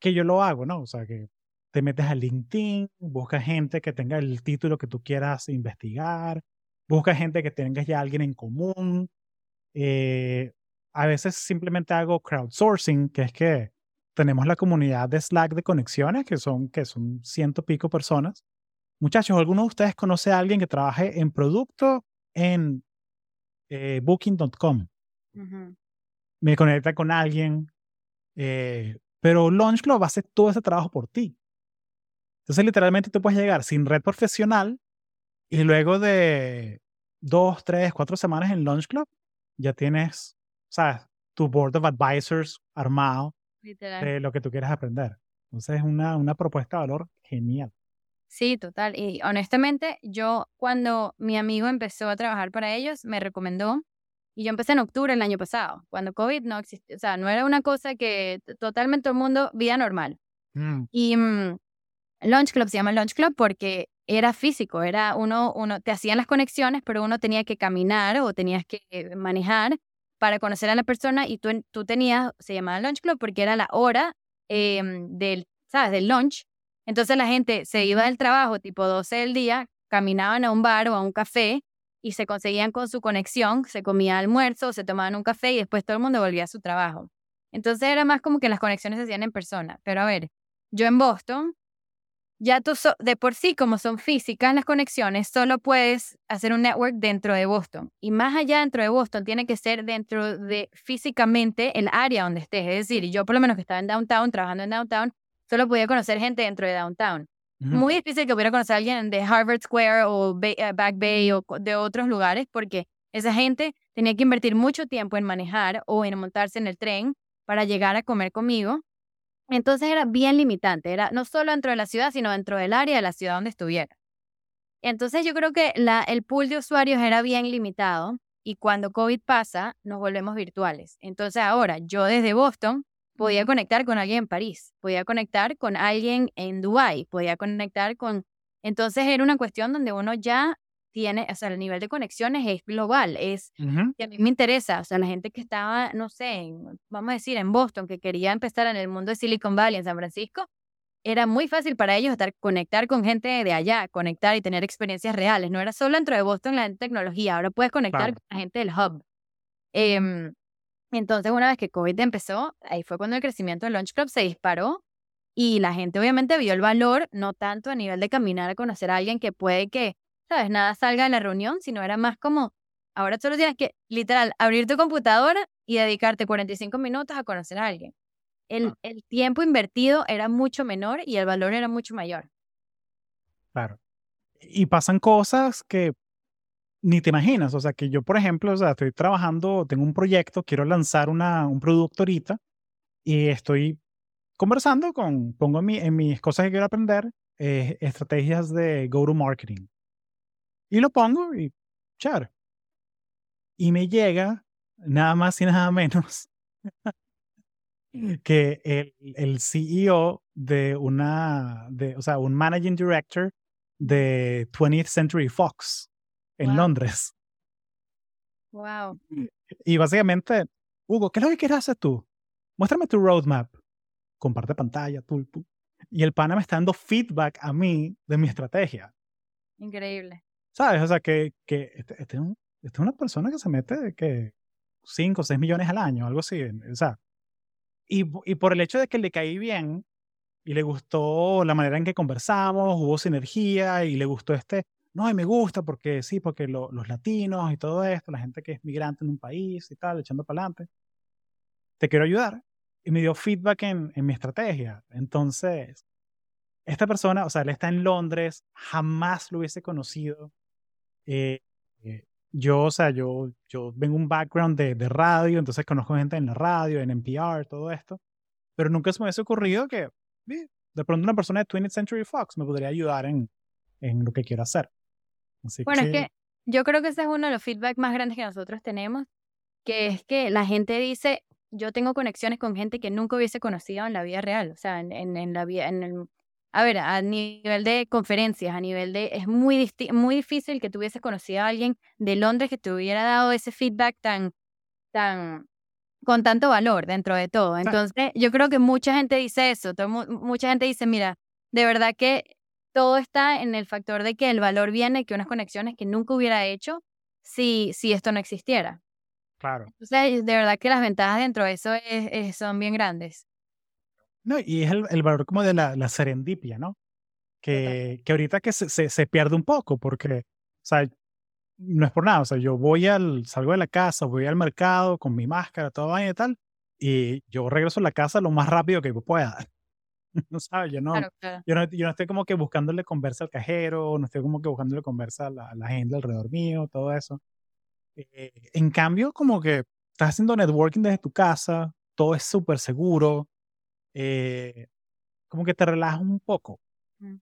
[0.00, 0.82] que yo lo hago, ¿no?
[0.82, 1.28] O sea, que
[1.72, 6.42] te metes a LinkedIn, buscas gente que tenga el título que tú quieras investigar,
[6.88, 9.08] buscas gente que tengas ya alguien en común.
[9.74, 10.52] Eh,
[10.94, 13.72] a veces simplemente hago crowdsourcing, que es que
[14.18, 18.44] tenemos la comunidad de Slack de conexiones, que son, que son ciento pico personas.
[18.98, 22.04] Muchachos, ¿alguno de ustedes conoce a alguien que trabaje en producto
[22.34, 22.82] en
[23.68, 24.88] eh, booking.com?
[26.40, 27.70] Me conecta con alguien,
[28.34, 31.38] eh, pero Launch Club hace todo ese trabajo por ti.
[32.42, 34.80] Entonces, literalmente tú puedes llegar sin red profesional
[35.48, 36.82] y luego de
[37.20, 39.06] dos, tres, cuatro semanas en Launch Club,
[39.56, 40.36] ya tienes,
[40.68, 41.06] ¿sabes?
[41.34, 45.16] Tu board of advisors armado de lo que tú quieres aprender.
[45.50, 47.72] Entonces es una, una propuesta de valor genial.
[48.28, 48.94] Sí, total.
[48.96, 53.82] Y honestamente, yo cuando mi amigo empezó a trabajar para ellos, me recomendó,
[54.34, 57.28] y yo empecé en octubre del año pasado, cuando COVID no existía, o sea, no
[57.28, 60.18] era una cosa que totalmente todo el mundo, vida normal.
[60.54, 60.84] Mm.
[60.92, 61.58] Y um,
[62.20, 66.26] Launch Club se llama Launch Club porque era físico, era uno, uno, te hacían las
[66.26, 68.80] conexiones, pero uno tenía que caminar o tenías que
[69.16, 69.78] manejar
[70.18, 73.56] para conocer a la persona y tú, tú tenías, se llamaba Lunch Club porque era
[73.56, 74.14] la hora
[74.48, 75.92] em, del, ¿sabes?
[75.92, 76.44] Del lunch.
[76.86, 80.88] Entonces la gente se iba del trabajo tipo 12 del día, caminaban a un bar
[80.88, 81.62] o a un café
[82.02, 85.84] y se conseguían con su conexión, se comía almuerzo, se tomaban un café y después
[85.84, 87.08] todo el mundo volvía a su trabajo.
[87.52, 89.80] Entonces era más como que las conexiones se hacían en persona.
[89.82, 90.28] Pero a ver,
[90.70, 91.54] yo en Boston
[92.38, 96.94] ya tú de por sí, como son físicas las conexiones, solo puedes hacer un network
[96.94, 97.90] dentro de Boston.
[98.00, 102.40] Y más allá dentro de Boston, tiene que ser dentro de físicamente el área donde
[102.40, 102.66] estés.
[102.68, 105.12] Es decir, yo por lo menos que estaba en downtown, trabajando en downtown,
[105.50, 107.26] solo podía conocer gente dentro de downtown.
[107.60, 111.44] Muy difícil que pudiera conocer a alguien de Harvard Square o eh, Back Bay o
[111.58, 116.16] de otros lugares, porque esa gente tenía que invertir mucho tiempo en manejar o en
[116.16, 117.14] montarse en el tren
[117.46, 118.82] para llegar a comer conmigo
[119.48, 122.96] entonces era bien limitante, era no solo dentro de la ciudad, sino dentro del área
[122.96, 123.96] de la ciudad donde estuviera.
[124.82, 129.20] Entonces yo creo que la, el pool de usuarios era bien limitado y cuando COVID
[129.24, 130.96] pasa nos volvemos virtuales.
[131.00, 132.84] Entonces ahora yo desde Boston
[133.16, 138.24] podía conectar con alguien en París, podía conectar con alguien en Dubái, podía conectar con...
[138.62, 140.56] Entonces era una cuestión donde uno ya
[140.98, 143.52] tiene, o sea, el nivel de conexiones es global, es
[143.96, 146.52] que a mí me interesa, o sea, la gente que estaba, no sé,
[146.90, 149.84] vamos a decir, en Boston, que quería empezar en el mundo de Silicon Valley, en
[149.84, 150.46] San Francisco,
[151.04, 155.14] era muy fácil para ellos estar, conectar con gente de allá, conectar y tener experiencias
[155.14, 155.52] reales.
[155.52, 158.70] No era solo dentro de Boston la tecnología, ahora puedes conectar con la gente del
[158.70, 159.04] hub.
[159.72, 160.34] Em,
[160.90, 164.22] entonces, una vez que COVID empezó, ahí fue cuando el crecimiento del Launch Club se
[164.22, 164.82] disparó
[165.36, 168.90] y la gente obviamente vio el valor, no tanto a nivel de caminar a conocer
[168.90, 169.94] a alguien que puede que,
[170.28, 170.50] ¿sabes?
[170.50, 172.52] Nada salga de la reunión, sino era más como,
[172.94, 177.66] ahora solo tienes que, literal, abrir tu computadora y dedicarte 45 minutos a conocer a
[177.66, 177.94] alguien.
[178.48, 178.74] El, ah.
[178.82, 182.30] el tiempo invertido era mucho menor y el valor era mucho mayor.
[183.52, 183.78] Claro.
[184.40, 185.92] Y pasan cosas que
[186.82, 187.54] ni te imaginas.
[187.54, 191.08] O sea, que yo, por ejemplo, o sea, estoy trabajando, tengo un proyecto, quiero lanzar
[191.08, 192.38] una, un producto ahorita
[193.04, 193.78] y estoy
[194.36, 199.66] conversando con, pongo en, mi, en mis cosas que quiero aprender, eh, estrategias de go-to-marketing.
[200.70, 201.52] Y lo pongo y,
[201.98, 202.32] char.
[203.56, 204.44] Y me llega
[204.76, 206.28] nada más y nada menos
[208.22, 213.32] que el, el CEO de una, de, o sea, un managing director
[213.78, 215.90] de 20th Century Fox
[216.38, 217.14] en Londres.
[218.52, 218.98] Wow.
[219.64, 220.44] Y básicamente,
[220.86, 222.06] Hugo, ¿qué es lo que quieres hacer tú?
[222.56, 223.52] Muéstrame tu roadmap
[224.18, 225.26] comparte pantalla, tú,
[225.90, 228.92] Y el pana me está dando feedback a mí de mi estrategia.
[229.58, 230.24] Increíble.
[230.58, 230.82] ¿Sabes?
[230.82, 234.32] O sea, que, que este, este, este es una persona que se mete que
[234.82, 236.42] 5 o 6 millones al año, algo así.
[236.42, 236.98] O sea,
[237.88, 239.86] y, y por el hecho de que le caí bien
[240.44, 245.08] y le gustó la manera en que conversamos, hubo sinergia y le gustó este, no,
[245.08, 248.64] y me gusta porque sí, porque los latinos y todo esto, la gente que es
[248.64, 250.66] migrante en un país y tal, echando para adelante,
[251.78, 252.42] te quiero ayudar
[252.82, 254.82] y me dio feedback en, en mi estrategia.
[254.90, 255.86] Entonces,
[256.66, 260.32] esta persona, o sea, él está en Londres, jamás lo hubiese conocido.
[261.10, 261.40] Eh,
[261.84, 266.16] eh, yo, o sea, yo, yo vengo un background de, de, radio, entonces conozco gente
[266.16, 267.98] en la radio, en NPR, todo esto,
[268.54, 269.88] pero nunca se me hubiese ocurrido que
[270.26, 273.30] de pronto una persona de 20th Century Fox me podría ayudar en,
[273.80, 274.70] en lo que quiero hacer.
[275.64, 276.08] bueno, es que
[276.44, 279.04] yo creo que ese es uno de los feedback más grandes que nosotros tenemos,
[279.64, 283.86] que es que la gente dice, yo tengo conexiones con gente que nunca hubiese conocido
[283.86, 286.04] en la vida real, o sea, en, en, la vida, en el,
[286.52, 291.00] a ver, a nivel de conferencias, a nivel de, es muy, muy difícil que tuviese
[291.00, 294.32] conocido a alguien de Londres que te hubiera dado ese feedback tan,
[294.92, 295.46] tan,
[296.04, 297.58] con tanto valor dentro de todo.
[297.58, 299.72] Entonces, yo creo que mucha gente dice eso,
[300.08, 301.16] mucha gente dice, mira,
[301.52, 302.24] de verdad que
[302.72, 306.14] todo está en el factor de que el valor viene, que unas conexiones que nunca
[306.14, 306.82] hubiera hecho
[307.22, 308.80] si, si esto no existiera.
[309.38, 309.66] Claro.
[309.80, 313.27] Sea, de verdad que las ventajas dentro de eso es, son bien grandes.
[314.28, 316.76] No, y es el, el valor como de la, la serendipia, ¿no?
[317.40, 320.86] Que, que ahorita que se, se, se, pierde un poco, porque, o sea,
[321.56, 324.36] no es por nada, o sea, yo voy al, salgo de la casa, voy al
[324.36, 326.38] mercado con mi máscara, todo vaina y tal,
[326.78, 329.38] y yo regreso a la casa lo más rápido que pueda.
[330.28, 330.92] no sabes, yo no,
[331.46, 334.50] Yo no, yo no estoy como que buscándole conversa al cajero, no estoy como que
[334.50, 337.22] buscándole conversa a la, a la gente alrededor mío, todo eso.
[337.96, 343.26] Eh, en cambio, como que estás haciendo networking desde tu casa, todo es súper seguro,
[344.00, 344.68] eh,
[345.28, 346.60] como que te relajas un poco.
[347.00, 347.16] Mm.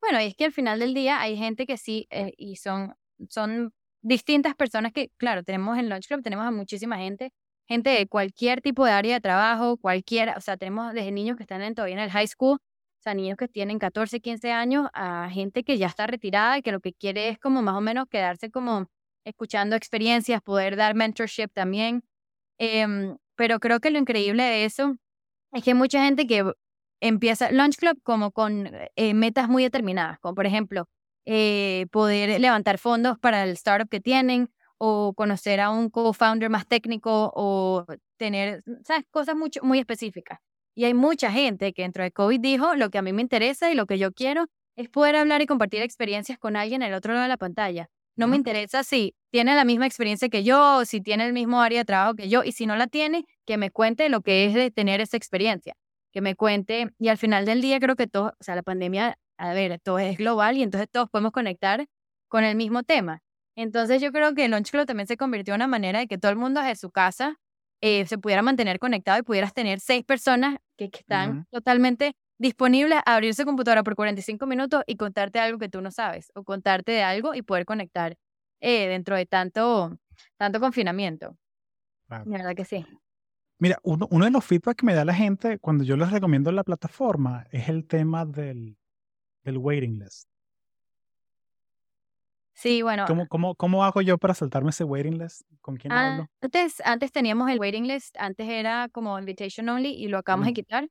[0.00, 2.94] Bueno, es que al final del día hay gente que sí, eh, y son,
[3.28, 7.32] son distintas personas que, claro, tenemos en Lunch Club, tenemos a muchísima gente,
[7.68, 11.44] gente de cualquier tipo de área de trabajo, cualquiera, o sea, tenemos desde niños que
[11.44, 14.88] están en, todavía en el high school, o sea, niños que tienen 14, 15 años,
[14.94, 17.80] a gente que ya está retirada y que lo que quiere es como más o
[17.80, 18.88] menos quedarse como
[19.24, 22.02] escuchando experiencias, poder dar mentorship también.
[22.58, 24.96] Em, pero creo que lo increíble de eso
[25.52, 26.52] es que hay mucha gente que
[27.00, 30.88] empieza Launch Club como con eh, metas muy determinadas, como por ejemplo
[31.26, 36.66] eh, poder levantar fondos para el startup que tienen o conocer a un co-founder más
[36.66, 37.84] técnico o
[38.18, 39.04] tener, ¿sabes?
[39.10, 40.38] Cosas mucho, muy específicas.
[40.74, 43.70] Y hay mucha gente que dentro de COVID dijo, lo que a mí me interesa
[43.72, 47.12] y lo que yo quiero es poder hablar y compartir experiencias con alguien al otro
[47.14, 47.88] lado de la pantalla.
[48.16, 51.80] No me interesa si tiene la misma experiencia que yo si tiene el mismo área
[51.80, 54.54] de trabajo que yo y si no la tiene, que me cuente lo que es
[54.54, 55.74] de tener esa experiencia,
[56.12, 59.18] que me cuente y al final del día creo que todo, o sea, la pandemia,
[59.36, 61.86] a ver, todo es global y entonces todos podemos conectar
[62.28, 63.22] con el mismo tema.
[63.54, 66.18] Entonces yo creo que el Launch Club también se convirtió en una manera de que
[66.18, 67.38] todo el mundo desde su casa
[67.80, 73.14] eh, se pudiera mantener conectado y pudieras tener seis personas que, están totalmente disponible a
[73.14, 76.92] abrir su computadora por 45 minutos y contarte algo que tú no sabes o contarte
[76.92, 78.16] de algo y poder conectar
[78.60, 79.98] eh, dentro de tanto,
[80.36, 81.36] tanto confinamiento.
[82.08, 82.86] La verdad que sí.
[83.58, 86.52] Mira, uno, uno, de los feedback que me da la gente cuando yo les recomiendo
[86.52, 88.76] la plataforma es el tema del,
[89.44, 90.28] del waiting list.
[92.52, 93.04] Sí, bueno.
[93.06, 95.42] ¿Cómo, cómo, cómo hago yo para saltarme ese waiting list?
[95.60, 96.26] ¿Con quién hablo?
[96.40, 100.52] Antes, antes teníamos el waiting list, antes era como invitation only y lo acabamos de
[100.54, 100.88] quitar.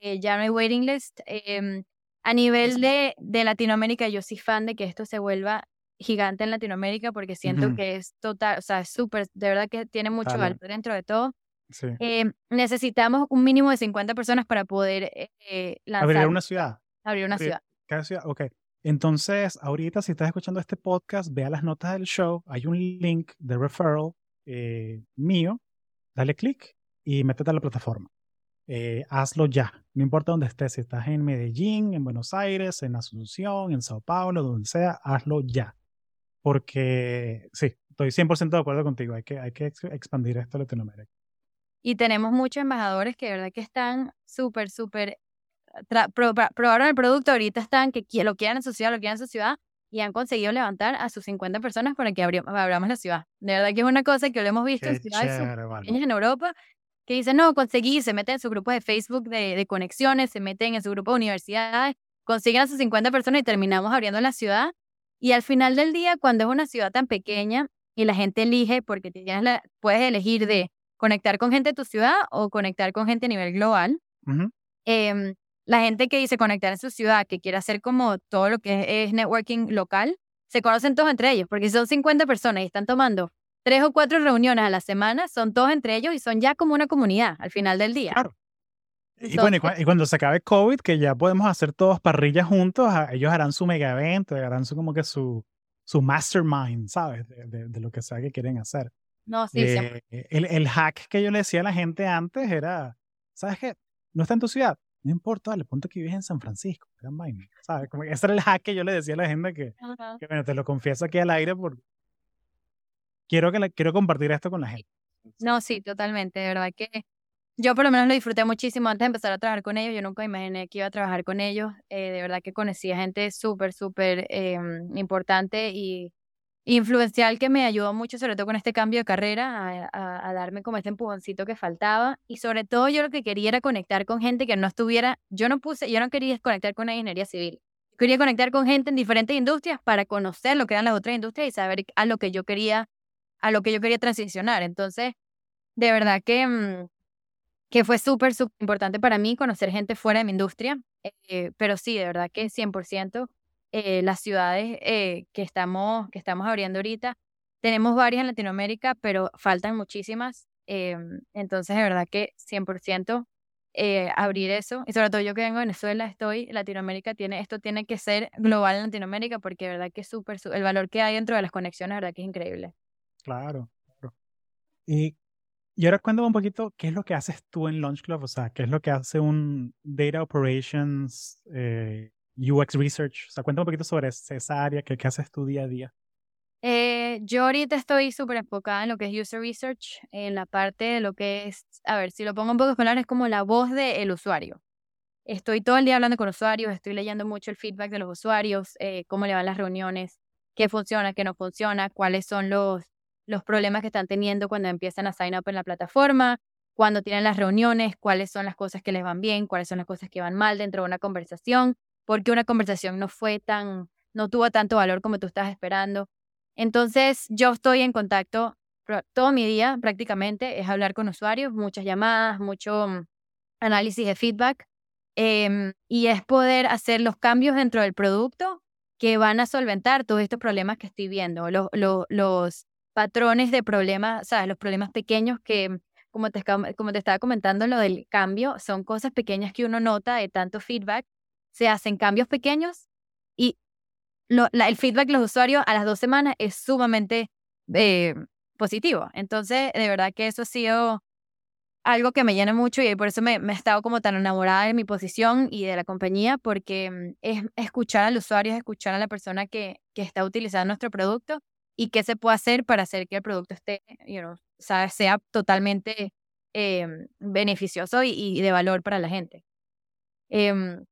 [0.00, 1.20] Eh, ya no hay waiting list.
[1.26, 1.84] Em,
[2.24, 5.62] a nivel de, de Latinoamérica, yo soy fan de que esto se vuelva
[5.98, 7.76] gigante en Latinoamérica porque siento Ujú.
[7.76, 10.40] que es total, o sea, es súper, de verdad que tiene mucho Dale.
[10.42, 11.32] valor dentro de todo.
[11.70, 11.86] Sí.
[12.00, 16.78] Eh, necesitamos un mínimo de 50 personas para poder eh, eh, Abrir lanzar, una ciudad.
[17.04, 17.60] abrir una abrir- ciudad.
[17.86, 18.22] Cada ciudad.
[18.26, 18.42] Ok.
[18.84, 22.42] Entonces, ahorita si estás escuchando este podcast, ve a las notas del show.
[22.46, 24.12] Hay un link de referral
[24.46, 25.60] eh, mío.
[26.14, 28.08] Dale clic y métete a la plataforma.
[28.68, 29.72] Eh, hazlo ya.
[29.94, 30.72] No importa dónde estés.
[30.74, 35.40] Si estás en Medellín, en Buenos Aires, en Asunción, en Sao Paulo, donde sea, hazlo
[35.42, 35.76] ya.
[36.42, 39.14] Porque sí, estoy 100% de acuerdo contigo.
[39.14, 41.10] Hay que, hay que ex- expandir esto a Latinoamérica.
[41.82, 45.18] Y tenemos muchos embajadores que de verdad que están súper, súper,
[45.88, 49.14] pro- pra- probaron el producto, ahorita están que lo quieran en su ciudad, lo quieran
[49.14, 49.56] en su ciudad
[49.90, 53.24] y han conseguido levantar a sus 50 personas para que abri- abramos la ciudad.
[53.40, 55.62] De verdad que es una cosa que lo hemos visto en Qué ciudades súper chévere,
[56.04, 56.54] en Europa
[57.06, 60.40] que dicen, no, conseguí, se meten en su grupo de Facebook de, de conexiones, se
[60.40, 64.32] meten en su grupo de universidades, consiguen a sus 50 personas y terminamos abriendo la
[64.32, 64.72] ciudad.
[65.20, 68.82] Y al final del día, cuando es una ciudad tan pequeña y la gente elige,
[68.82, 73.06] porque tienes la, puedes elegir de conectar con gente de tu ciudad o conectar con
[73.06, 73.98] gente a nivel global,
[74.84, 78.58] em, la gente que dice conectar en su ciudad, que quiere hacer como todo lo
[78.58, 80.16] que es, es networking local,
[80.48, 83.30] se conocen todos entre ellos, porque si son 50 personas y están tomando
[83.66, 86.72] tres o cuatro reuniones a la semana, son todos entre ellos y son ya como
[86.74, 88.12] una comunidad al final del día.
[88.12, 88.36] Claro.
[89.18, 92.46] Y, bueno, y, cua- y cuando se acabe COVID, que ya podemos hacer todos parrillas
[92.46, 95.44] juntos, a- ellos harán su mega evento, harán su como que su,
[95.84, 97.26] su mastermind, ¿sabes?
[97.28, 98.92] De, de- de lo que sea que quieren hacer.
[99.24, 99.58] No, sí.
[99.62, 100.00] Eh,
[100.30, 102.96] el, el hack que yo le decía a la gente antes era,
[103.34, 103.74] ¿sabes qué?
[104.12, 104.78] No está en tu ciudad.
[105.02, 106.86] No importa, dale, ponte que vives en San Francisco.
[107.00, 107.88] gran vaina, ¿Sabes?
[107.90, 110.16] Como que ese era el hack que yo le decía a la gente que, Ajá.
[110.20, 111.80] que, bueno, te lo confieso aquí al aire porque
[113.28, 114.88] quiero, que la- quiero compartir esto con la gente.
[115.40, 116.40] No, sí, totalmente.
[116.40, 116.88] De verdad que
[117.58, 119.94] yo por lo menos lo disfruté muchísimo antes de empezar a trabajar con ellos.
[119.94, 121.72] Yo nunca imaginé que iba a trabajar con ellos.
[121.88, 126.12] Eh, de verdad que conocí a gente súper, súper em, importante y
[126.66, 130.76] influencial que me ayudó mucho, sobre todo con este cambio de carrera, a, darme como
[130.78, 132.18] este empujoncito que faltaba.
[132.28, 135.48] Y sobre todo yo lo que quería era conectar con gente que no estuviera, yo
[135.48, 137.60] no puse, yo no quería conectar con la ingeniería civil.
[137.98, 141.48] Quería conectar con gente en diferentes industrias para conocer lo que eran las otras industrias
[141.48, 142.88] y saber a lo que yo quería,
[143.40, 144.62] a lo que yo quería transicionar.
[144.62, 145.14] Entonces,
[145.76, 146.88] de verdad que, mm,
[147.70, 150.78] que fue súper, súper importante para mí conocer gente fuera de mi industria.
[151.28, 153.28] eh, pero sí, de verdad que 100%
[153.72, 157.16] eh, las ciudades eh, que, estamos, que estamos abriendo ahorita,
[157.60, 160.48] tenemos varias en Latinoamérica, pero faltan muchísimas.
[160.68, 160.96] eh,
[161.34, 163.26] entonces, de verdad que 100%
[163.74, 164.82] eh, abrir eso.
[164.86, 168.30] Y sobre todo yo que vengo de Venezuela, estoy, Latinoamérica tiene, esto tiene que ser
[168.38, 171.42] global en Latinoamérica porque de verdad que es súper, el valor que hay dentro de
[171.42, 172.72] las conexiones, de verdad que es increíble.
[173.26, 174.14] Claro, claro.
[174.86, 175.16] Y,
[175.76, 178.28] y ahora cuéntame un poquito qué es lo que haces tú en Launch Club, o
[178.28, 183.62] sea, qué es lo que hace un Data Operations eh, UX Research, o sea, cuéntame
[183.64, 185.94] un poquito sobre es- esa área, qué, qué haces tú día a día.
[186.62, 190.84] Eh, yo ahorita estoy súper enfocada en lo que es user research, en la parte
[190.84, 193.42] de lo que es, a ver, si lo pongo en pocas palabras, es como la
[193.42, 194.60] voz del usuario.
[195.24, 198.74] Estoy todo el día hablando con usuarios, estoy leyendo mucho el feedback de los usuarios,
[198.80, 200.20] eh, cómo le van las reuniones,
[200.56, 202.84] qué funciona, qué no funciona, cuáles son los,
[203.26, 206.38] los problemas que están teniendo cuando empiezan a sign up en la plataforma,
[206.74, 209.86] cuando tienen las reuniones, cuáles son las cosas que les van bien, cuáles son las
[209.86, 214.28] cosas que van mal dentro de una conversación, porque una conversación no fue tan, no
[214.28, 216.08] tuvo tanto valor como tú estabas esperando.
[216.54, 218.56] Entonces, yo estoy en contacto
[219.12, 223.06] todo mi día prácticamente, es hablar con usuarios, muchas llamadas, mucho mm,
[223.60, 224.66] análisis de feedback,
[225.16, 228.62] em, y es poder hacer los cambios dentro del producto
[228.98, 233.62] que van a solventar todos estos problemas que estoy viendo, los, los, los patrones de
[233.62, 234.48] problemas, ¿sabes?
[234.48, 235.80] Los problemas pequeños que,
[236.10, 240.16] como te, como te estaba comentando, lo del cambio, son cosas pequeñas que uno nota
[240.16, 241.04] de tanto feedback,
[241.52, 242.88] se hacen cambios pequeños
[243.36, 243.58] y
[244.30, 247.30] el feedback de los usuarios a las dos semanas es sumamente
[247.74, 248.14] eh,
[248.56, 249.10] positivo.
[249.12, 251.02] Entonces, de verdad que eso ha sido
[251.84, 254.64] algo que me llena mucho y por eso me, me he estado como tan enamorada
[254.64, 258.94] de mi posición y de la compañía, porque mm, es escuchar al usuario, es escuchar
[258.94, 261.42] a la persona que, que está utilizando nuestro producto
[261.76, 265.18] y qué se puede hacer para hacer que el producto esté, you know, sabe, sea
[265.30, 266.12] totalmente
[266.54, 266.86] eh,
[267.20, 269.44] beneficioso y, y de valor para la gente.
[270.30, 270.84] Em,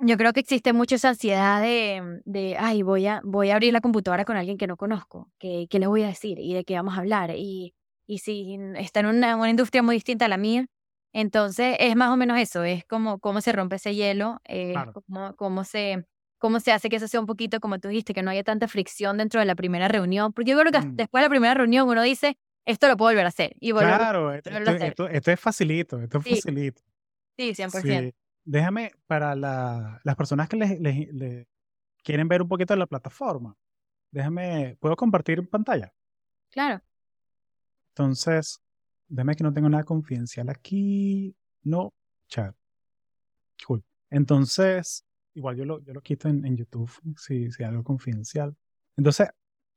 [0.00, 3.72] yo creo que existe mucha esa ansiedad de, de ay, voy a, voy a abrir
[3.72, 6.38] la computadora con alguien que no conozco, ¿qué, qué le voy a decir?
[6.40, 7.32] ¿Y de qué vamos a hablar?
[7.36, 7.74] Y,
[8.06, 10.66] y si está en una, una industria muy distinta a la mía,
[11.12, 14.92] entonces es más o menos eso, es como cómo se rompe ese hielo, eh, Claro.
[14.92, 16.06] cómo, cómo, se,
[16.40, 18.66] cómo se hace que eso sea un poquito, como tú dijiste, que no haya tanta
[18.66, 20.96] fricción dentro de la primera reunión, porque yo creo que Mm.
[20.96, 23.94] después de la primera reunión uno dice, esto lo puedo volver a hacer, y volver
[23.96, 24.88] Claro, esto, volverlo a hacer.
[24.88, 26.34] esto- esto es facilito, esto es Sí.
[26.36, 26.82] facilito.
[27.38, 28.10] Sí, 100%.
[28.10, 28.14] Sí.
[28.44, 31.46] déjame, para las personas que les,
[32.02, 33.54] quieren ver un poquito de la plataforma,
[34.10, 35.92] déjame, ¿puedo compartir en pantalla?
[36.50, 36.80] Claro.
[37.90, 38.60] Entonces,
[39.08, 41.36] déjame que no tengo nada confidencial aquí.
[41.62, 41.92] No,
[42.28, 42.56] chat.
[43.66, 43.84] Cool.
[44.08, 45.04] Entonces,
[45.34, 48.56] igual yo lo, yo lo quito en, YouTube si, si algo confidencial.
[48.96, 49.28] Entonces,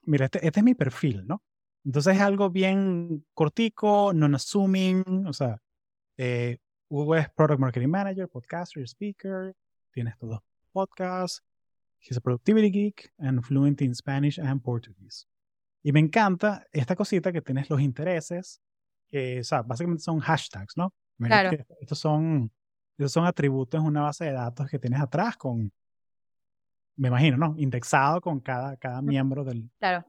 [0.03, 1.43] mira, este, este es mi perfil, ¿no?
[1.85, 5.61] Entonces es algo bien cortico, non-assuming, o sea,
[6.17, 6.57] eh,
[6.89, 9.55] Hugo es Product Marketing Manager, podcaster, speaker,
[9.91, 10.39] tiene estos dos
[10.71, 11.43] podcasts,
[11.99, 15.25] he's a productivity geek and fluent in Spanish and Portuguese.
[15.83, 18.61] Y me encanta esta cosita que tienes los intereses,
[19.09, 20.93] que, o sea, básicamente son hashtags, ¿no?
[21.17, 21.51] Claro.
[21.79, 22.51] estos son,
[22.97, 25.71] estos son atributos en una base de datos que tienes atrás con,
[26.95, 27.55] me imagino, ¿no?
[27.57, 29.69] Indexado con cada, cada miembro del...
[29.79, 30.05] Claro.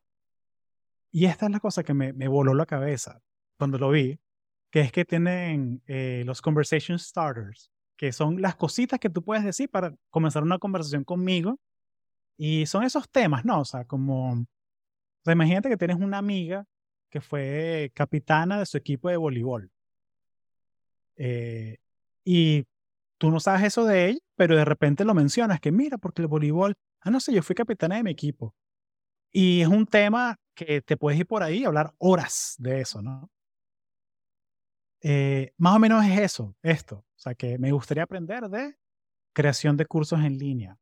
[1.11, 3.23] Y esta es la cosa que me, me voló la cabeza
[3.57, 4.19] cuando lo vi,
[4.71, 9.45] que es que tienen eh, los conversation starters, que son las cositas que tú puedes
[9.45, 11.59] decir para comenzar una conversación conmigo.
[12.37, 13.61] Y son esos temas, ¿no?
[13.61, 14.47] O sea, como, o
[15.25, 16.67] sea, imagínate que tienes una amiga
[17.09, 19.71] que fue capitana de su equipo de voleibol.
[21.17, 21.79] Eh,
[22.25, 22.65] y
[23.19, 26.29] tú no sabes eso de ella, pero de repente lo mencionas, que mira, porque el
[26.29, 28.55] voleibol, ah, no sé, yo fui capitana de mi equipo.
[29.33, 33.03] Y es un tema que te puedes ir por ahí y hablar horas de eso,
[33.03, 33.31] ¿no?
[35.03, 36.97] Eh, más o menos es eso, esto.
[36.97, 38.77] O sea, que me gustaría aprender de
[39.35, 40.79] creación de cursos en línea.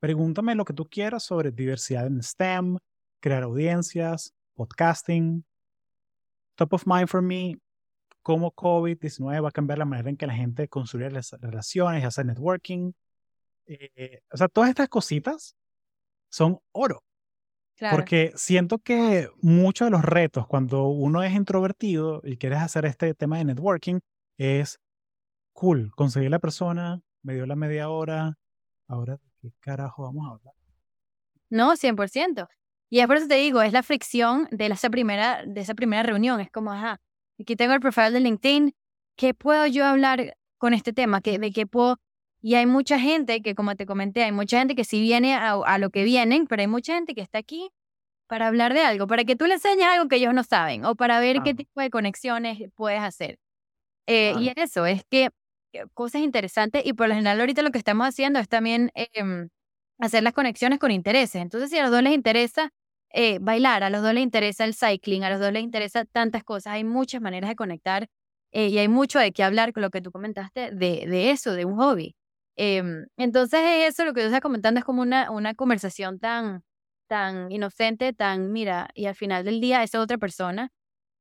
[0.00, 2.78] Pregúntame lo que tú quieras sobre diversidad en STEM,
[3.20, 5.46] crear audiencias, podcasting.
[6.56, 7.56] Top of mind for me,
[8.24, 12.06] cómo COVID-19 va a cambiar la manera en que la gente construye las relaciones y
[12.06, 12.92] hace networking.
[13.66, 15.54] Eh, o sea, todas estas cositas
[16.30, 17.04] son oro.
[17.90, 23.14] Porque siento que muchos de los retos cuando uno es introvertido y quieres hacer este
[23.14, 23.98] tema de networking
[24.38, 24.78] es
[25.52, 28.38] cool, conseguir la persona, me dio la media hora,
[28.86, 30.54] ahora qué carajo vamos a hablar.
[31.50, 32.48] No, 100%.
[32.88, 36.04] Y es por eso te digo, es la fricción de esa primera, de esa primera
[36.04, 36.40] reunión.
[36.40, 37.00] Es como, ajá,
[37.40, 38.74] aquí tengo el perfil de LinkedIn,
[39.16, 41.20] ¿qué puedo yo hablar con este tema?
[41.20, 41.98] ¿De qué puedo
[42.44, 45.78] y hay mucha gente que, como te comenté, hay mucha gente que sí viene a,
[45.78, 47.70] lo que vienen, pero hay mucha gente que está aquí
[48.26, 50.94] para hablar de algo, para que tú le enseñes algo que ellos no saben o
[50.94, 53.38] para ver qué tipo de conexiones puedes hacer.
[54.06, 55.30] Eh, y eso, es que
[55.72, 59.48] eh, cosas interesantes y por lo general ahorita lo que estamos haciendo es también em,
[59.98, 61.40] hacer las conexiones con intereses.
[61.40, 62.74] Entonces, si a los dos les interesa
[63.14, 66.44] eh, bailar, a los dos les interesa el cycling, a los dos les interesa tantas
[66.44, 68.08] cosas, hay muchas maneras de conectar
[68.52, 71.64] y hay mucho de qué hablar con lo que tú comentaste de, de eso, de
[71.64, 72.14] un hobby.
[72.56, 76.62] Em, entonces, eso lo que tú estás comentando es como una, una conversación tan,
[77.08, 80.70] tan inocente, tan, mira, y al final del día esa otra persona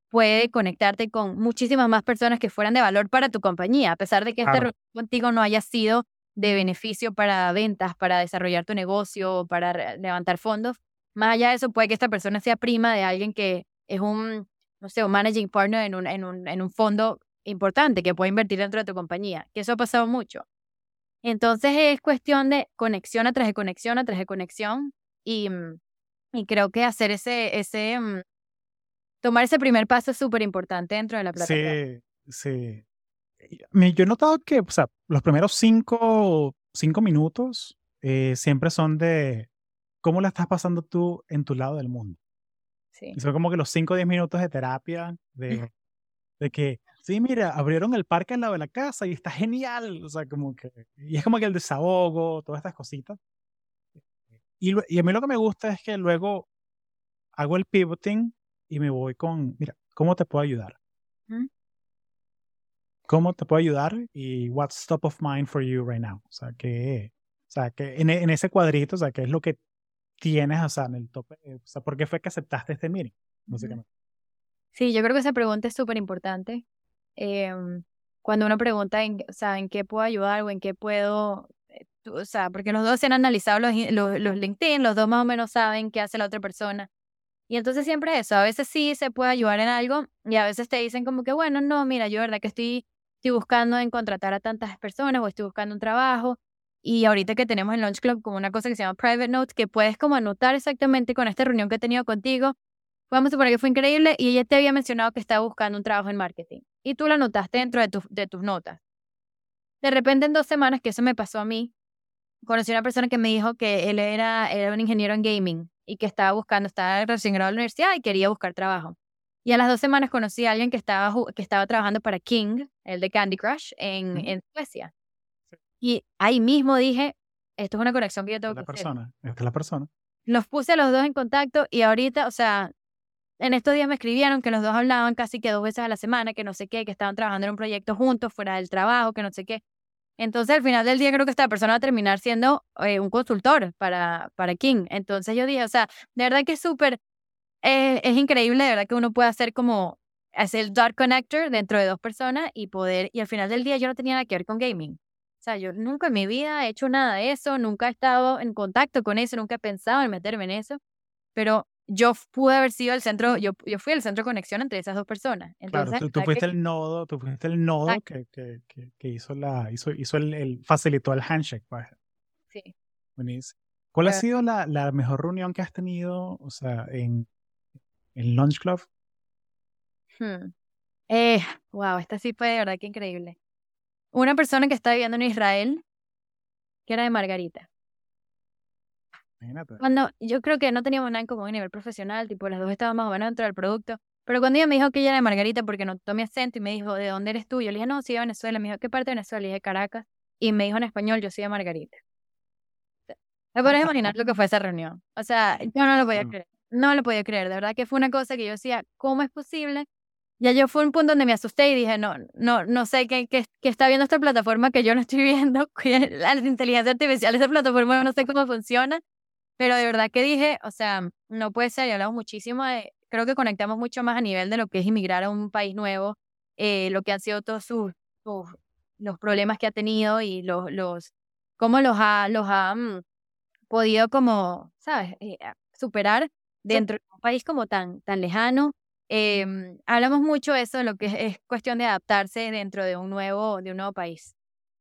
[0.10, 4.26] puede conectarte con muchísimas más personas que fueran de valor para tu compañía, a pesar
[4.26, 8.76] de que este reunión contigo no haya sido de beneficio para ventas, para desarrollar tu
[8.76, 10.78] negocio, para levantar fondos.
[11.16, 14.48] Más allá de eso, puede que esta persona sea prima de alguien que es un,
[14.82, 18.30] no sé, un managing partner en un, en un, en un fondo importante que puede
[18.30, 20.48] invertir dentro de tu compañía, que eso ha pasado mucho.
[21.24, 24.94] Entonces es cuestión de conexión a través de conexión a través de conexión
[25.24, 25.80] y, mm,
[26.34, 28.22] y creo que hacer ese, ese, mm,
[29.22, 31.72] tomar ese primer paso es súper importante dentro de la plataforma.
[31.72, 32.84] Sí, sí.
[33.72, 39.50] Yo he notado que, o sea, los primeros cinco, cinco minutos eh, siempre son de
[40.04, 42.20] cómo la estás pasando tú en tu lado del mundo.
[42.92, 43.14] Sí.
[43.16, 45.48] Y son como que los cinco o diez minutos de terapia, de,
[46.40, 50.04] de que sí, mira, abrieron el parque al lado de la casa y está genial.
[50.04, 53.18] O sea, como que, y es como que el desahogo, todas estas cositas.
[54.60, 56.50] Y, y a mí lo que me gusta es que luego
[57.32, 58.36] hago el pivoting
[58.68, 60.78] y me voy con, mira, ¿cómo te puedo ayudar?
[63.08, 63.96] ¿Cómo te puedo ayudar?
[64.12, 66.18] Y what's top of mind for you right now?
[66.18, 67.14] O sea, que,
[67.48, 69.58] o sea, que en, en ese cuadrito, o sea, ¿qué es lo que
[70.24, 71.36] tienes, o sea, en el tope?
[71.46, 73.12] O sea, ¿por qué fue que aceptaste este meeting?
[73.46, 73.90] Básicamente.
[74.72, 76.66] Sí, yo creo que esa pregunta es súper importante
[77.18, 77.54] eh,
[78.22, 81.86] cuando uno pregunta en, o sea, en qué puedo ayudar o en qué puedo, eh,
[82.10, 85.22] o sea, porque los dos se han analizado los, los, los, LinkedIn, los dos más
[85.22, 86.90] o menos saben qué hace la otra persona.
[87.50, 90.70] Y entonces siempre eso, a veces sí se puede ayudar en algo y a veces
[90.70, 92.86] te dicen como que, bueno, no, mira, yo verdad que estoy,
[93.18, 96.40] estoy buscando en contratar a tantas personas o estoy buscando un trabajo.
[96.86, 99.54] Y ahorita que tenemos en Launch Club como una cosa que se llama Private Notes,
[99.54, 102.54] que puedes como anotar exactamente con esta reunión que he tenido contigo,
[103.10, 105.84] vamos a suponer que fue increíble y ella te había mencionado que estaba buscando un
[105.84, 108.82] trabajo en marketing y tú la anotaste dentro de, de tus notas.
[109.82, 111.74] De repente en dos semanas, que eso me pasó a mí,
[112.46, 115.70] conocí a una persona que me dijo que él era, era un ingeniero en gaming
[115.86, 118.98] y que estaba buscando, estaba recién graduado de la universidad y quería buscar trabajo.
[119.46, 122.68] Y a las dos semanas conocí a alguien que estaba, que estaba trabajando para King,
[122.84, 124.94] el de Candy Crush, en, en Suecia.
[125.84, 127.14] Y ahí mismo dije,
[127.58, 128.76] esto es una conexión que yo tengo es que la hacer.
[128.76, 129.88] persona, esta es la persona.
[130.24, 132.72] Los puse a los dos en contacto y ahorita, o sea,
[133.38, 135.98] en estos días me escribieron que los dos hablaban casi que dos veces a la
[135.98, 139.12] semana, que no sé qué, que estaban trabajando en un proyecto juntos, fuera del trabajo,
[139.12, 139.62] que no sé qué.
[140.18, 143.10] Entonces, al final del día, creo que esta persona va a terminar siendo eh, un
[143.10, 144.86] consultor para, para King.
[144.90, 147.02] Entonces, yo dije, o sea, de verdad que es súper,
[147.62, 150.00] eh, es increíble, de verdad que uno puede hacer como,
[150.32, 153.76] hacer el dot connector dentro de dos personas y poder, y al final del día
[153.76, 154.98] yo no tenía nada que ver con gaming.
[155.44, 158.40] O sea, yo nunca en mi vida he hecho nada de eso, nunca he estado
[158.40, 160.78] en contacto con eso, nunca he pensado en meterme en eso,
[161.34, 164.80] pero yo pude haber sido el centro, yo, yo fui el centro de conexión entre
[164.80, 165.54] esas dos personas.
[165.60, 166.52] Claro, Entonces, tú, tú ¿sabes fuiste qué?
[166.52, 170.34] el nodo, tú fuiste el nodo que, que, que, que hizo la, hizo, hizo el,
[170.34, 171.88] el- facilitó el handshake, pues.
[172.48, 172.62] Sí.
[173.18, 173.60] Buenísimo.
[173.92, 174.22] ¿Cuál ha Claro.
[174.22, 177.28] sido la, la mejor reunión que has tenido, o sea, en,
[178.16, 178.80] en Lunch Club?
[180.20, 180.54] Hmm.
[181.10, 181.40] Eh,
[181.74, 183.38] wow, esta sí fue de verdad que increíble.
[184.14, 185.84] Una persona que está viviendo en Israel,
[186.86, 187.70] que era de Margarita.
[189.42, 189.78] Imagínate.
[189.80, 192.72] Cuando yo creo que no teníamos nada en común a nivel profesional, tipo, las dos
[192.72, 193.98] estábamos más o menos dentro del producto.
[194.24, 196.62] Pero cuando ella me dijo que ella era de Margarita, porque notó mi acento y
[196.62, 197.62] me dijo, ¿de dónde eres tú?
[197.62, 198.60] Yo le dije, no, soy de Venezuela.
[198.60, 199.42] Me dijo, ¿qué parte de Venezuela?
[199.42, 200.06] Le dije, Caracas.
[200.40, 201.98] Y me dijo en español, yo soy de Margarita.
[203.08, 205.02] ¿Te puedes imaginar lo que fue esa reunión?
[205.16, 206.30] O sea, yo no lo podía Mm.
[206.30, 206.48] creer.
[206.70, 207.50] No lo podía creer.
[207.50, 209.86] De verdad que fue una cosa que yo decía, ¿cómo es posible?
[210.44, 213.28] Ya yo fue un punto donde me asusté y dije, no, no, no sé qué,
[213.28, 215.70] qué, qué está viendo esta plataforma que yo no estoy viendo.
[215.86, 219.00] La inteligencia artificial, esa plataforma no sé cómo funciona.
[219.58, 221.88] Pero de verdad que dije, o sea, no puede ser.
[221.90, 224.86] Y hablamos muchísimo de, creo que conectamos mucho más a nivel de lo que es
[224.88, 226.18] inmigrar a un país nuevo,
[226.58, 227.94] eh, lo que han sido todos sus,
[228.26, 228.50] sus-
[229.00, 231.14] los problemas que ha tenido y los, los
[231.58, 233.02] cómo los ha, los ha mm,
[233.68, 235.16] podido como, ¿sabes?
[235.20, 235.38] Eh,
[235.74, 236.30] superar
[236.64, 238.74] dentro de un país como tan, tan lejano.
[239.10, 243.10] Em, hablamos mucho de eso, lo que es, es cuestión de adaptarse dentro de un
[243.10, 244.36] nuevo, de un nuevo país.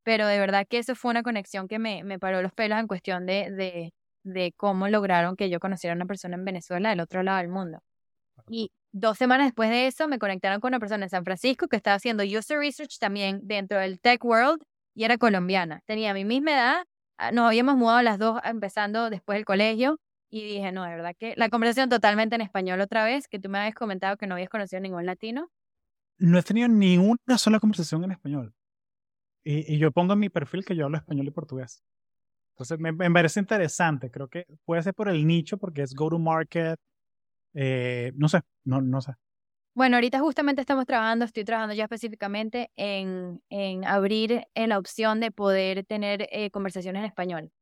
[0.05, 2.87] Pero de verdad que eso fue una conexión que me, me paró los pelos en
[2.89, 3.93] cuestión de, de,
[4.25, 7.49] de cómo lograron que yo conociera a una persona en Venezuela del otro lado del
[7.49, 7.81] mundo.
[8.49, 11.77] Y dos semanas después de eso me conectaron con una persona en San Francisco que
[11.77, 14.63] estaba haciendo user research también dentro del tech world
[14.95, 15.81] y era colombiana.
[15.87, 16.85] Tenía mi misma edad,
[17.19, 19.99] ah, nos habíamos mudado las dos empezando después del colegio
[20.33, 23.49] y dije, no, de verdad que la conversación totalmente en español otra vez, que tú
[23.51, 25.51] me habías comentado que no habías conocido ningún latino.
[26.19, 28.55] No he tenido ni una sola conversación en español.
[29.45, 31.85] Y, y yo pongo en mi perfil que yo hablo español y portugués.
[32.55, 34.11] Entonces me, me parece interesante.
[34.11, 36.79] Creo que puede ser por el nicho, porque es go to market.
[37.55, 39.13] eh, no sé, no, no sé.
[39.75, 45.19] Bueno, ahorita justamente estamos trabajando, estoy trabajando ya específicamente en, en abrir en la opción
[45.21, 47.53] de poder tener eh, conversaciones en español.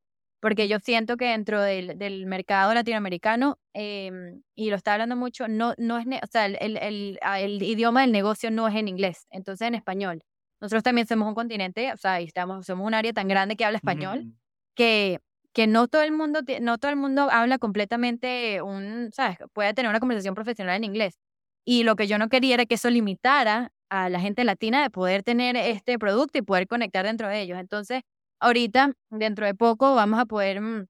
[0.40, 5.48] Porque yo siento que dentro del, del mercado latinoamericano, em, y lo está hablando mucho,
[5.48, 8.74] no, no es, o sea, el, el, el- ah, el idioma del negocio no es
[8.76, 10.22] en inglés, entonces en español.
[10.60, 13.64] Nosotros también somos un continente, o sea, y estamos, somos un área tan grande que
[13.64, 14.32] habla español Mm,
[14.76, 15.20] que,
[15.52, 19.38] que no todo el mundo, no todo el mundo habla completamente un, ¿sabes?
[19.52, 21.18] Puede tener una conversación profesional en inglés.
[21.66, 24.90] Y lo que yo no quería era que eso limitara a la gente latina de
[24.90, 27.58] poder tener este producto y poder conectar dentro de ellos.
[27.58, 28.02] Entonces,
[28.40, 30.86] ahorita, dentro de poco, vamos a poder mm,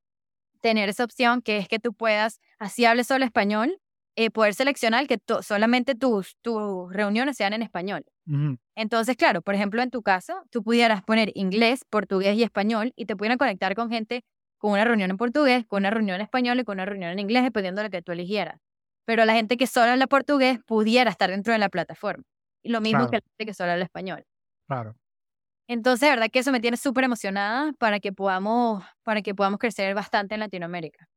[0.60, 3.78] tener esa opción que es que tú puedas, así hables solo español,
[4.16, 8.04] eh, poder seleccionar que solamente tus, tus reuniones sean en español.
[8.76, 13.06] Entonces, claro, por ejemplo, en tu caso, tú pudieras poner inglés, portugués y español y
[13.06, 14.22] te pudieran conectar con gente
[14.58, 17.18] con una reunión en portugués, con una reunión en español y con una reunión en
[17.18, 18.60] inglés, dependiendo de lo que tú eligieras.
[19.06, 22.24] Pero la gente que solo habla portugués pudiera estar dentro de la plataforma.
[22.62, 23.10] Y lo mismo Claro.
[23.10, 24.24] que la gente que solo habla español.
[24.68, 24.94] Claro.
[25.72, 29.60] Entonces, de verdad que eso me tiene súper emocionada para que podamos, para que podamos
[29.60, 31.08] crecer bastante en Latinoamérica.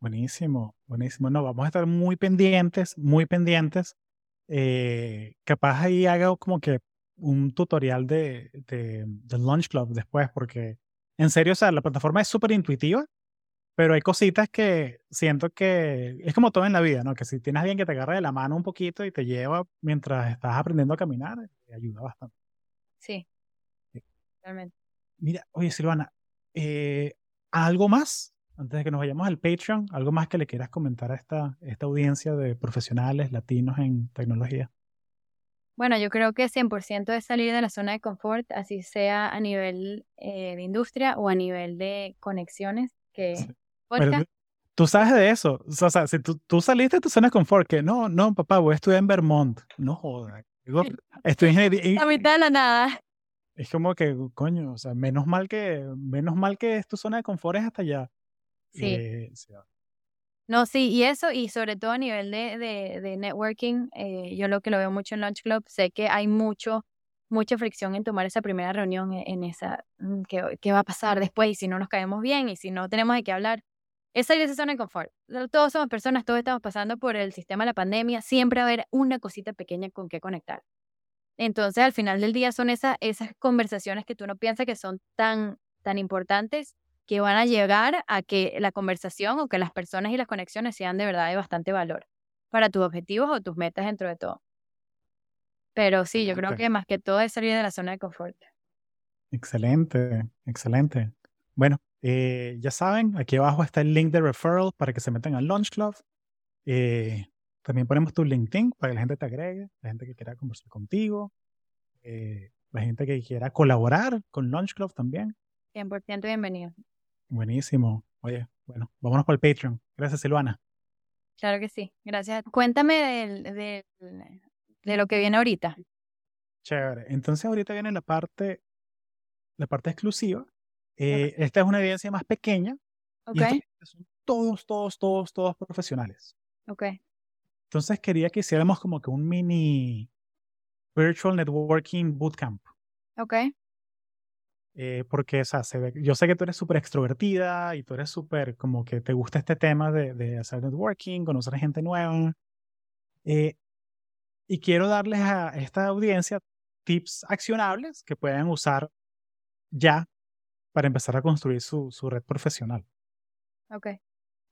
[0.00, 1.28] Buenísimo, buenísimo.
[1.28, 3.94] No, vamos a estar muy pendientes, muy pendientes.
[4.48, 6.78] Eh, capaz ahí haga como que
[7.18, 10.78] un tutorial de, de, de Lunch Club después, porque
[11.18, 13.04] en serio, o sea, la plataforma es súper intuitiva,
[13.74, 17.14] pero hay cositas que siento que es como todo en la vida, ¿no?
[17.14, 19.64] Que si tienes alguien que te agarre de la mano un poquito y te lleva
[19.82, 22.34] mientras estás aprendiendo a caminar, te ayuda bastante.
[23.00, 23.26] Sí.
[24.46, 24.76] Realmente.
[25.18, 26.12] Mira, oye, Silvana,
[26.54, 27.14] eh,
[27.50, 28.32] ¿algo más?
[28.56, 31.58] Antes de que nos vayamos al Patreon, ¿algo más que le quieras comentar a esta,
[31.60, 34.70] esta audiencia de profesionales latinos en tecnología?
[35.76, 39.40] Bueno, yo creo que 100% es salir de la zona de confort, así sea a
[39.40, 43.46] nivel eh, de industria o a nivel de conexiones, que Sí.
[43.88, 44.24] Pero
[44.74, 45.64] tú, sabes de eso.
[45.66, 48.58] O sea, si tú, tú saliste de tu zona de confort, que no, no, papá,
[48.58, 49.60] voy a estudiar en Vermont.
[49.78, 50.42] No joda.
[50.64, 50.82] Digo,
[51.24, 52.02] estoy ingeniería.
[52.02, 53.00] a mitad de la nada.
[53.56, 57.18] Es como que, coño, o sea, menos mal que, menos mal que es tu zona
[57.18, 58.10] de confort es hasta allá.
[58.72, 58.86] Sí.
[58.86, 59.54] Eh, sí,
[60.48, 64.46] No, sí, y eso, y sobre todo a nivel de, de, de networking, eh, yo
[64.48, 66.84] lo que lo veo mucho en Launch Club, sé que hay mucho
[67.28, 70.84] mucha fricción en tomar esa primera reunión, e, en esa, mm, ¿qué, qué va a
[70.84, 71.50] pasar después?
[71.50, 73.62] Y si no nos caemos bien y si no tenemos de qué hablar.
[74.14, 75.10] Es salir de esa zona de confort.
[75.50, 78.68] Todos somos personas, todos estamos pasando por el sistema de la pandemia, siempre va a
[78.72, 80.62] haber una cosita pequeña con que conectar.
[81.38, 85.00] Entonces, al final del día son esas, esas conversaciones que tú no piensas que son
[85.16, 86.74] tan, tan importantes
[87.06, 90.76] que van a llegar a que la conversación o que las personas y las conexiones
[90.76, 92.06] sean de verdad de bastante valor
[92.50, 94.42] para tus objetivos o tus metas dentro de todo.
[95.74, 98.36] Pero sí, yo creo que más que todo es salir de la zona de confort.
[99.30, 101.12] Excelente, excelente.
[101.54, 105.34] Bueno, eh, ya saben, aquí abajo está el link de referral para que se metan
[105.34, 105.94] al Launch Club.
[106.64, 107.26] Eh,
[107.66, 110.68] también ponemos tu LinkedIn para que la gente te agregue, la gente que quiera conversar
[110.68, 111.32] contigo,
[112.02, 115.36] eh, la gente que quiera colaborar con Launch Club también.
[115.74, 116.72] 100% bienvenido.
[117.28, 118.04] Buenísimo.
[118.20, 119.80] Oye, bueno, vámonos para el Patreon.
[119.96, 120.60] Gracias, Silvana.
[121.40, 122.44] Claro que sí, gracias.
[122.52, 125.76] Cuéntame del, de lo que viene ahorita.
[126.62, 127.06] Chévere.
[127.08, 128.62] Entonces ahorita viene la parte,
[129.56, 130.46] la parte exclusiva.
[130.96, 132.76] Eh, esta es una evidencia más pequeña.
[133.26, 133.40] Ok.
[133.82, 136.36] son todos, todos, todos, todos profesionales.
[136.68, 136.84] Ok.
[137.76, 140.10] Entonces quería que hiciéramos como que un mini
[140.94, 142.62] Virtual Networking Bootcamp.
[143.18, 143.34] Ok.
[144.74, 147.92] Eh, porque, o sea, se ve, yo sé que tú eres súper extrovertida y tú
[147.92, 151.82] eres súper como que te gusta este tema de, de hacer networking, conocer a gente
[151.82, 152.32] nueva.
[153.24, 153.56] Eh,
[154.48, 156.40] y quiero darles a esta audiencia
[156.84, 158.90] tips accionables que pueden usar
[159.70, 160.08] ya
[160.72, 162.86] para empezar a construir su, su red profesional.
[163.70, 163.88] Ok.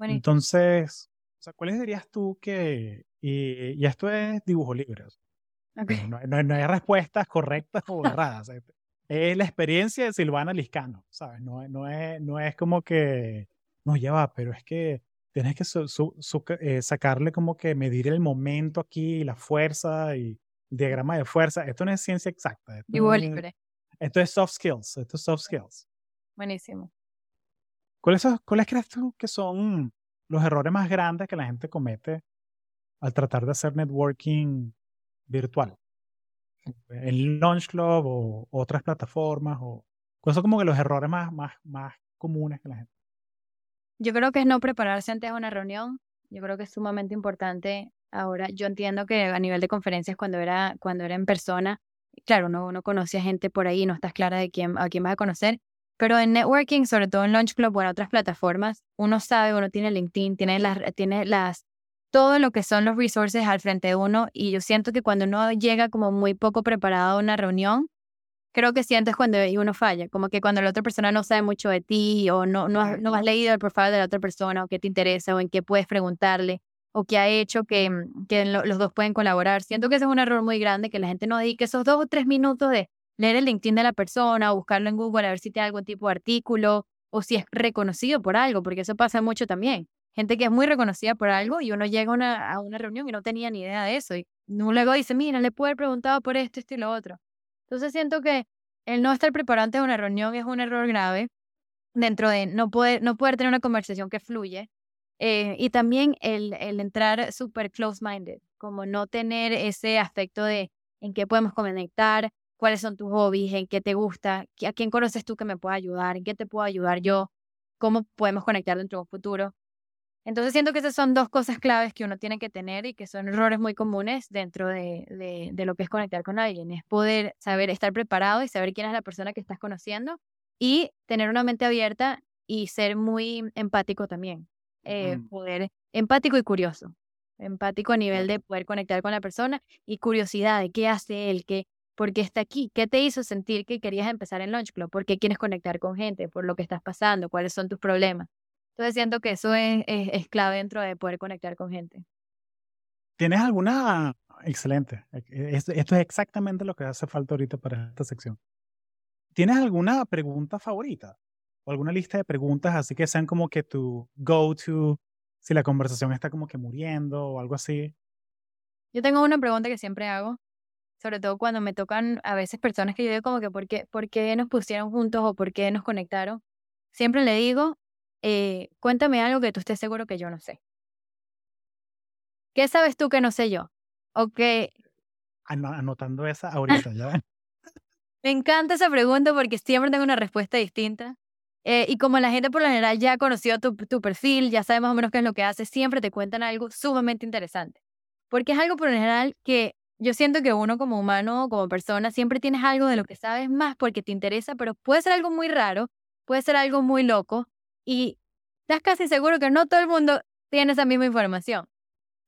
[0.01, 5.05] Entonces, o sea, ¿cuáles dirías tú que, y, esto es dibujo libre,
[5.81, 6.07] okay.
[6.07, 8.51] no, no, hay respuestas correctas o erradas,
[9.09, 11.41] es la experiencia de Silvana Liscano, ¿sabes?
[11.41, 13.49] No, no, es, no es como que,
[13.85, 15.03] no, lleva, pero es que
[15.33, 15.65] tienes que
[16.61, 20.39] eh, sacarle como que medir el momento aquí, la fuerza y
[20.71, 21.65] el diagrama de fuerza.
[21.65, 22.79] Esto no es ciencia exacta.
[22.79, 23.57] Esto, Igual libre.
[23.99, 24.97] esto es soft skills.
[24.99, 25.89] Esto es soft skills.
[26.37, 26.93] Buenísimo.
[28.01, 29.93] ¿Cuáles, ¿Cuáles crees tú que son
[30.29, 32.23] los errores más grandes que la gente comete
[33.05, 34.73] al tratar de hacer networking
[35.27, 35.77] virtual?
[36.89, 39.59] En Launch Club o otras plataformas.
[39.61, 39.85] O,
[40.21, 42.95] ¿Cuáles son como que los errores más, más, más comunes que la gente
[43.99, 46.01] yo creo que es no prepararse antes de una reunión.
[46.31, 48.49] Yo creo que es sumamente importante ahora.
[48.53, 51.81] Yo entiendo que a nivel de conferencias, cuando era, cuando era en persona,
[52.27, 55.13] claro, uno, uno conocía gente por ahí, no estás clara de quién, a quién vas
[55.13, 55.61] a conocer.
[55.97, 59.71] Pero en networking, sobre todo en Launch Club o en otras plataformas, uno sabe, uno
[59.71, 61.65] tiene LinkedIn, tiene las, tiene las,
[62.15, 64.29] todo lo que son los resources al frente de uno.
[64.33, 67.89] Y yo siento que cuando uno llega como muy poco preparado a una reunión,
[68.53, 71.71] creo que sientes cuando uno falla, como que cuando la otra persona no sabe mucho
[71.71, 74.63] de ti o no, no, has, no has leído el profile de la otra persona
[74.63, 76.63] o qué te interesa o en qué puedes preguntarle
[76.93, 79.65] o qué ha hecho que, mm, que los dos pueden colaborar.
[79.65, 82.01] Siento que ese es un error muy grande, que la gente no dedique esos dos
[82.01, 82.89] o tres minutos de
[83.19, 85.85] leer el LinkedIn de la persona o buscarlo en Google a ver si tiene algún
[85.85, 89.89] tipo de artículo o si es reconocido por algo, porque eso pasa mucho también.
[90.15, 93.13] Gente que es muy reconocida por algo y uno llega una, a una reunión y
[93.13, 94.15] no tenía ni idea de eso.
[94.17, 97.19] Y luego dice, mira, le puedo haber preguntado por esto, esto y lo otro.
[97.67, 98.45] Entonces siento que
[98.87, 101.29] el no estar preparado antes de una reunión es un error grave
[101.95, 104.71] dentro de no poder, no poder tener una conversación que fluye.
[105.21, 111.15] Eh, y también el, el entrar súper close-minded, como no tener ese aspecto de en
[111.15, 115.37] qué podemos conectar, cuáles son tus hobbies, en qué te gusta, a quién conoces tú
[115.37, 117.31] que me pueda ayudar, en qué te puedo ayudar yo,
[117.79, 119.55] cómo podemos conectar dentro de un futuro.
[120.25, 123.07] Entonces siento que esas son dos cosas claves que uno tiene que tener y que
[123.07, 125.05] son errores muy comunes dentro de,
[125.53, 126.71] de, lo que es conectar con alguien.
[126.71, 130.19] Es poder saber estar preparado y saber quién es la persona que estás conociendo
[130.59, 134.49] y tener una mente abierta y ser muy empático también.
[134.85, 136.95] Eh, poder empático y curioso.
[137.39, 141.45] Empático a nivel de poder conectar con la persona y curiosidad de qué hace él,
[141.45, 144.91] qué, por qué está aquí, qué te hizo sentir que querías empezar en Launch Club,
[144.91, 148.29] por qué quieres conectar con gente, por lo que estás pasando, cuáles son tus problemas.
[148.75, 152.05] Entonces siento que eso es, es, clave dentro de poder conectar con gente.
[153.17, 154.17] ¿Tienes alguna...
[154.43, 155.05] Excelente.
[155.13, 158.37] E, e, esto, es exactamente lo que hace falta ahorita para esta sección.
[159.33, 161.17] ¿Tienes alguna pregunta favorita?
[161.63, 165.01] ¿O alguna lista de preguntas así que sean como que tu go-to
[165.39, 167.95] si la conversación está como que muriendo o algo así?
[168.93, 170.39] Yo tengo una pregunta que siempre hago,
[171.01, 173.87] sobre todo cuando me tocan a veces personas que yo digo como que ¿por qué,
[173.89, 176.43] por qué nos pusieron juntos o por qué nos conectaron?
[176.93, 177.79] Siempre le digo,
[178.27, 180.63] eh, cuéntame algo que tú estés seguro que yo no sé.
[182.55, 183.71] ¿Qué sabes tú que no sé yo?
[184.15, 184.29] O
[185.45, 187.21] Anotando esa ahorita, ¿ya?
[188.23, 191.17] Me encanta esa pregunta porque siempre tengo una respuesta distinta.
[191.65, 194.63] Eh, y como la gente por lo general ya ha conocido tu, tu, perfil, ya
[194.63, 197.83] sabe más o menos qué es lo que haces, siempre te cuentan algo sumamente interesante.
[198.31, 202.11] Porque es algo por lo general que yo siento que uno como humano, como persona,
[202.11, 205.31] siempre tienes algo de lo que sabes más porque te interesa, pero puede ser algo
[205.31, 205.89] muy raro,
[206.25, 207.49] puede ser algo muy loco
[207.85, 208.19] y
[208.69, 210.21] estás casi seguro que no todo el mundo
[210.51, 211.67] tiene esa misma información.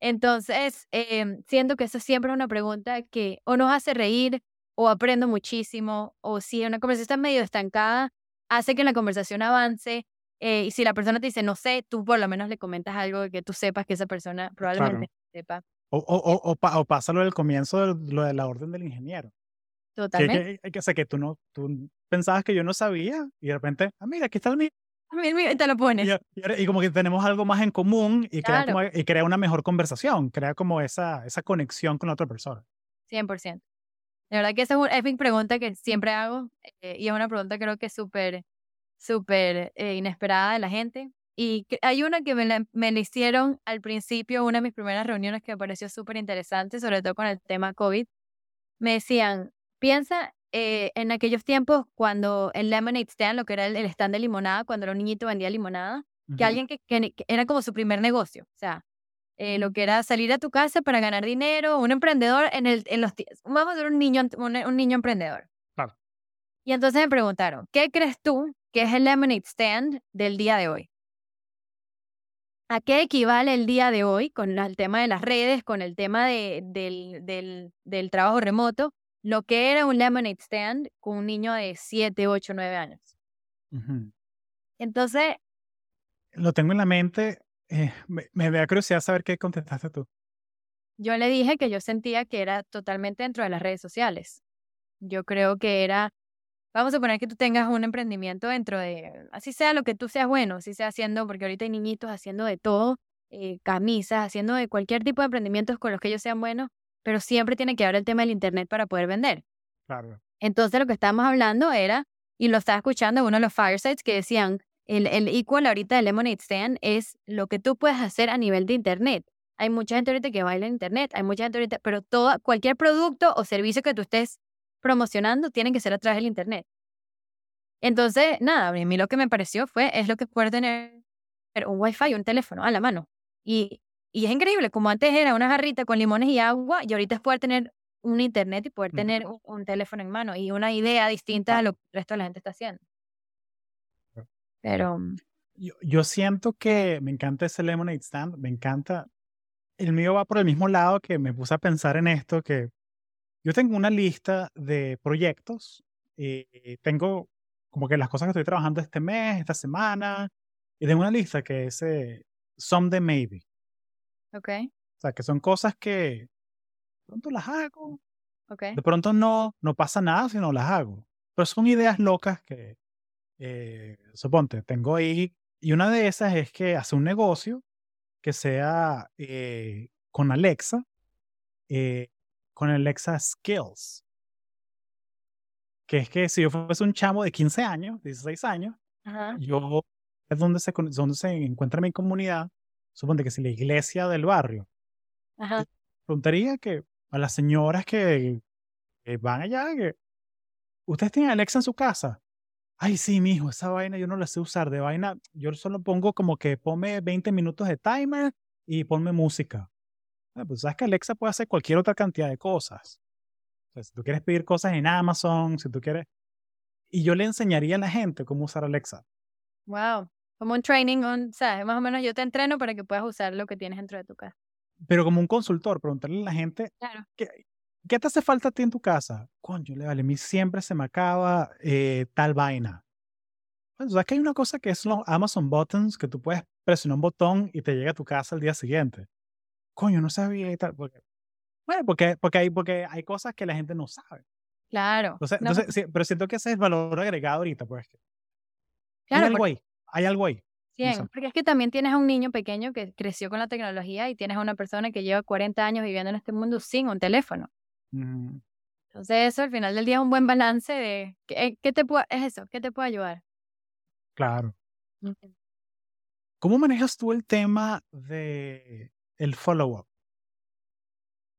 [0.00, 4.42] Entonces, eh, siento que eso siempre es una pregunta que o nos hace reír
[4.76, 8.12] o aprendo muchísimo, o si una conversación está medio estancada,
[8.50, 10.06] hace que la conversación avance.
[10.38, 12.94] Eh, y si la persona te dice, no sé, tú por lo menos le comentas
[12.94, 15.62] algo que tú sepas que esa persona probablemente sepa.
[15.88, 19.32] O, o, o, o, pásalo del comienzo de lo de la orden del ingeniero.
[19.94, 20.58] Totalmente.
[20.62, 23.90] Que, que, que, que tú no tú pensabas que yo no sabía y de repente,
[23.98, 24.58] ah, mira, aquí está el
[25.12, 26.08] y te lo pones.
[26.08, 29.36] Y, y, como que tenemos algo más en común y, crea, como, y crea una
[29.36, 32.64] mejor conversación, crea como esa, esa conexión con la otra persona.
[33.10, 33.60] 100%.
[34.30, 36.48] De verdad que esa es, mi pregunta que siempre hago
[36.80, 38.44] eh, y es una pregunta creo que es súper,
[38.98, 41.10] súper eh, inesperada de la gente.
[41.36, 45.06] Y hay una que me la, me la hicieron al principio, una de mis primeras
[45.06, 48.06] reuniones que me pareció súper interesante, sobre todo con el tema COVID.
[48.80, 53.76] Me decían, piensa eh, en aquellos tiempos cuando el lemonade stand, lo que era el,
[53.84, 56.04] stand de limonada, cuando era un niñito vendía limonada,
[56.34, 58.44] que alguien que, que, era como su primer negocio.
[58.44, 58.82] O sea,
[59.36, 62.84] eh, lo que era salir a tu casa para ganar dinero, un emprendedor en, el,
[62.86, 63.12] en los
[63.44, 65.46] vamos a ser un niño, un, niño emprendedor.
[65.74, 65.94] Claro.
[66.64, 70.68] Y entonces me preguntaron, ¿qué crees tú que es el lemonade stand del día de
[70.68, 70.88] hoy?
[72.70, 75.96] ¿A qué equivale el día de hoy con el tema de las redes, con el
[75.96, 78.94] tema de, del, del, del, trabajo remoto,
[79.26, 83.16] lo que era un lemonade stand con un niño de 7, 8, 9 años?
[84.78, 85.34] Entonces...
[86.30, 90.06] Lo tengo en la mente, eh, me, me da curiosidad saber qué contestaste tú.
[90.96, 94.44] Yo le dije que yo sentía que era totalmente dentro de las redes sociales.
[95.00, 96.14] Yo creo que era,
[96.72, 100.08] vamos a poner que tú tengas un emprendimiento dentro de, así sea lo que tú
[100.08, 103.00] seas bueno, así sea haciendo, porque ahorita hay niñitos haciendo de todo,
[103.30, 106.68] eh, camisas, haciendo de cualquier tipo de emprendimientos con los que ellos sean buenos,
[107.06, 109.44] pero siempre tiene que haber el tema del Internet para poder vender.
[109.86, 110.20] Claro.
[110.40, 112.02] Entonces lo que estábamos hablando era,
[112.36, 116.02] y lo estaba escuchando uno de los firesides que decían, el, el equal ahorita de
[116.02, 119.24] Lemonade Stand es lo que tú puedes hacer a nivel de Internet.
[119.56, 122.74] Hay mucha gente ahorita que baila en Internet, hay mucha gente ahorita, pero todo, cualquier
[122.74, 124.40] producto o servicio que tú estés
[124.80, 126.66] promocionando tiene que ser a través del Internet.
[127.80, 131.04] Entonces, nada, a mí lo que me pareció fue, es lo que puede tener
[131.68, 133.08] un Wi-Fi, un teléfono a la mano.
[133.44, 133.80] Y,
[134.16, 137.20] y es increíble, como antes era una jarrita con limones y agua, y ahorita es
[137.20, 141.06] poder tener un Internet y poder tener un, un teléfono en mano y una idea
[141.08, 142.80] distinta a lo que el resto de la gente está haciendo.
[144.62, 144.98] Pero...
[144.98, 145.16] Mm,
[145.56, 149.06] yo, yo siento que me encanta ese lemonade stand, me encanta.
[149.76, 152.70] El mío va por el mismo lado que me puse a pensar en esto, que
[153.44, 155.84] yo tengo una lista de proyectos
[156.16, 157.28] y tengo
[157.68, 160.30] como que las cosas que estoy trabajando este mes, esta semana,
[160.78, 162.24] y tengo una lista que es eh,
[162.56, 163.45] Someday Maybe.
[164.32, 164.48] Ok.
[164.48, 166.28] O sea, que son cosas que de
[167.06, 168.00] pronto las hago.
[168.48, 168.74] Okay.
[168.74, 171.04] De pronto no, no pasa nada si no las hago.
[171.34, 172.78] Pero son ideas locas que,
[173.38, 177.62] eh, suponte, tengo ahí, y una de esas es que hace un negocio
[178.22, 180.84] que sea eh, con Alexa,
[181.68, 182.08] eh,
[182.54, 184.04] con Alexa Skills.
[185.86, 188.74] Que es que si yo fuese un chamo de 15 años, 16 años,
[189.38, 189.82] yo
[190.28, 192.50] es donde se, donde se encuentra mi comunidad,
[192.96, 194.68] suponte que si la iglesia del barrio,
[195.38, 195.64] Ajá.
[196.06, 198.42] preguntaría que a las señoras que,
[199.04, 199.94] que van allá, que
[200.86, 202.20] ustedes tienen Alexa en su casa,
[202.78, 204.68] Ay, sí, mijo, esa vaina yo no la sé usar.
[204.68, 208.34] De vaina, yo solo pongo como que ponme 20 minutos de timer
[208.66, 209.70] y ponme música.
[210.34, 213.00] Ah, pues sabes que Alexa puede hacer cualquier otra cantidad de cosas.
[213.74, 216.04] si tú quieres pedir cosas en Amazon, si tú quieres.
[216.90, 219.04] Y yo le enseñaría a la gente cómo usar Alexa.
[219.66, 220.10] Wow.
[220.38, 221.64] Como un training, on, ¿sabes?
[221.64, 224.04] Más o menos yo te entreno para que puedas usar lo que tienes dentro de
[224.04, 224.36] tu casa.
[224.86, 227.06] Pero como un consultor, preguntarle a la gente claro.
[227.16, 227.28] ¿qué,
[227.88, 229.28] ¿Qué te hace falta a ti en tu casa?
[229.40, 232.84] Coño, le vale, a mí siempre se me acaba eh, tal vaina.
[233.76, 236.96] Pues, ¿sabes que hay una cosa que es los Amazon Buttons que tú puedes presionar
[236.96, 239.06] un botón y te llega a tu casa al día siguiente?
[239.74, 240.74] Coño, no sabía y tal.
[240.74, 241.00] Porque,
[241.66, 244.24] bueno, porque, porque, hay, porque hay cosas que la gente no sabe.
[244.68, 245.12] Claro.
[245.12, 247.86] Entonces, no, entonces sí, pero siento que ese es el valor agregado ahorita, pues.
[249.06, 249.60] Claro, hay algo ahí.
[249.88, 250.42] Hay algo ahí.
[250.76, 251.04] Sí, No sé.
[251.12, 254.14] porque es que también tienes a un niño pequeño que creció con la tecnología y
[254.14, 257.48] tienes a una persona que lleva 40 años viviendo en este mundo sin un teléfono.
[257.92, 258.38] Mm,
[258.90, 262.04] Entonces eso al final del día es un buen balance de ¿qué, qué te puede,
[262.10, 262.46] es eso?
[262.50, 263.22] ¿Qué te puede ayudar?
[264.14, 264.54] claro.
[266.38, 269.86] ¿Cómo manejas tú el tema de el follow-up?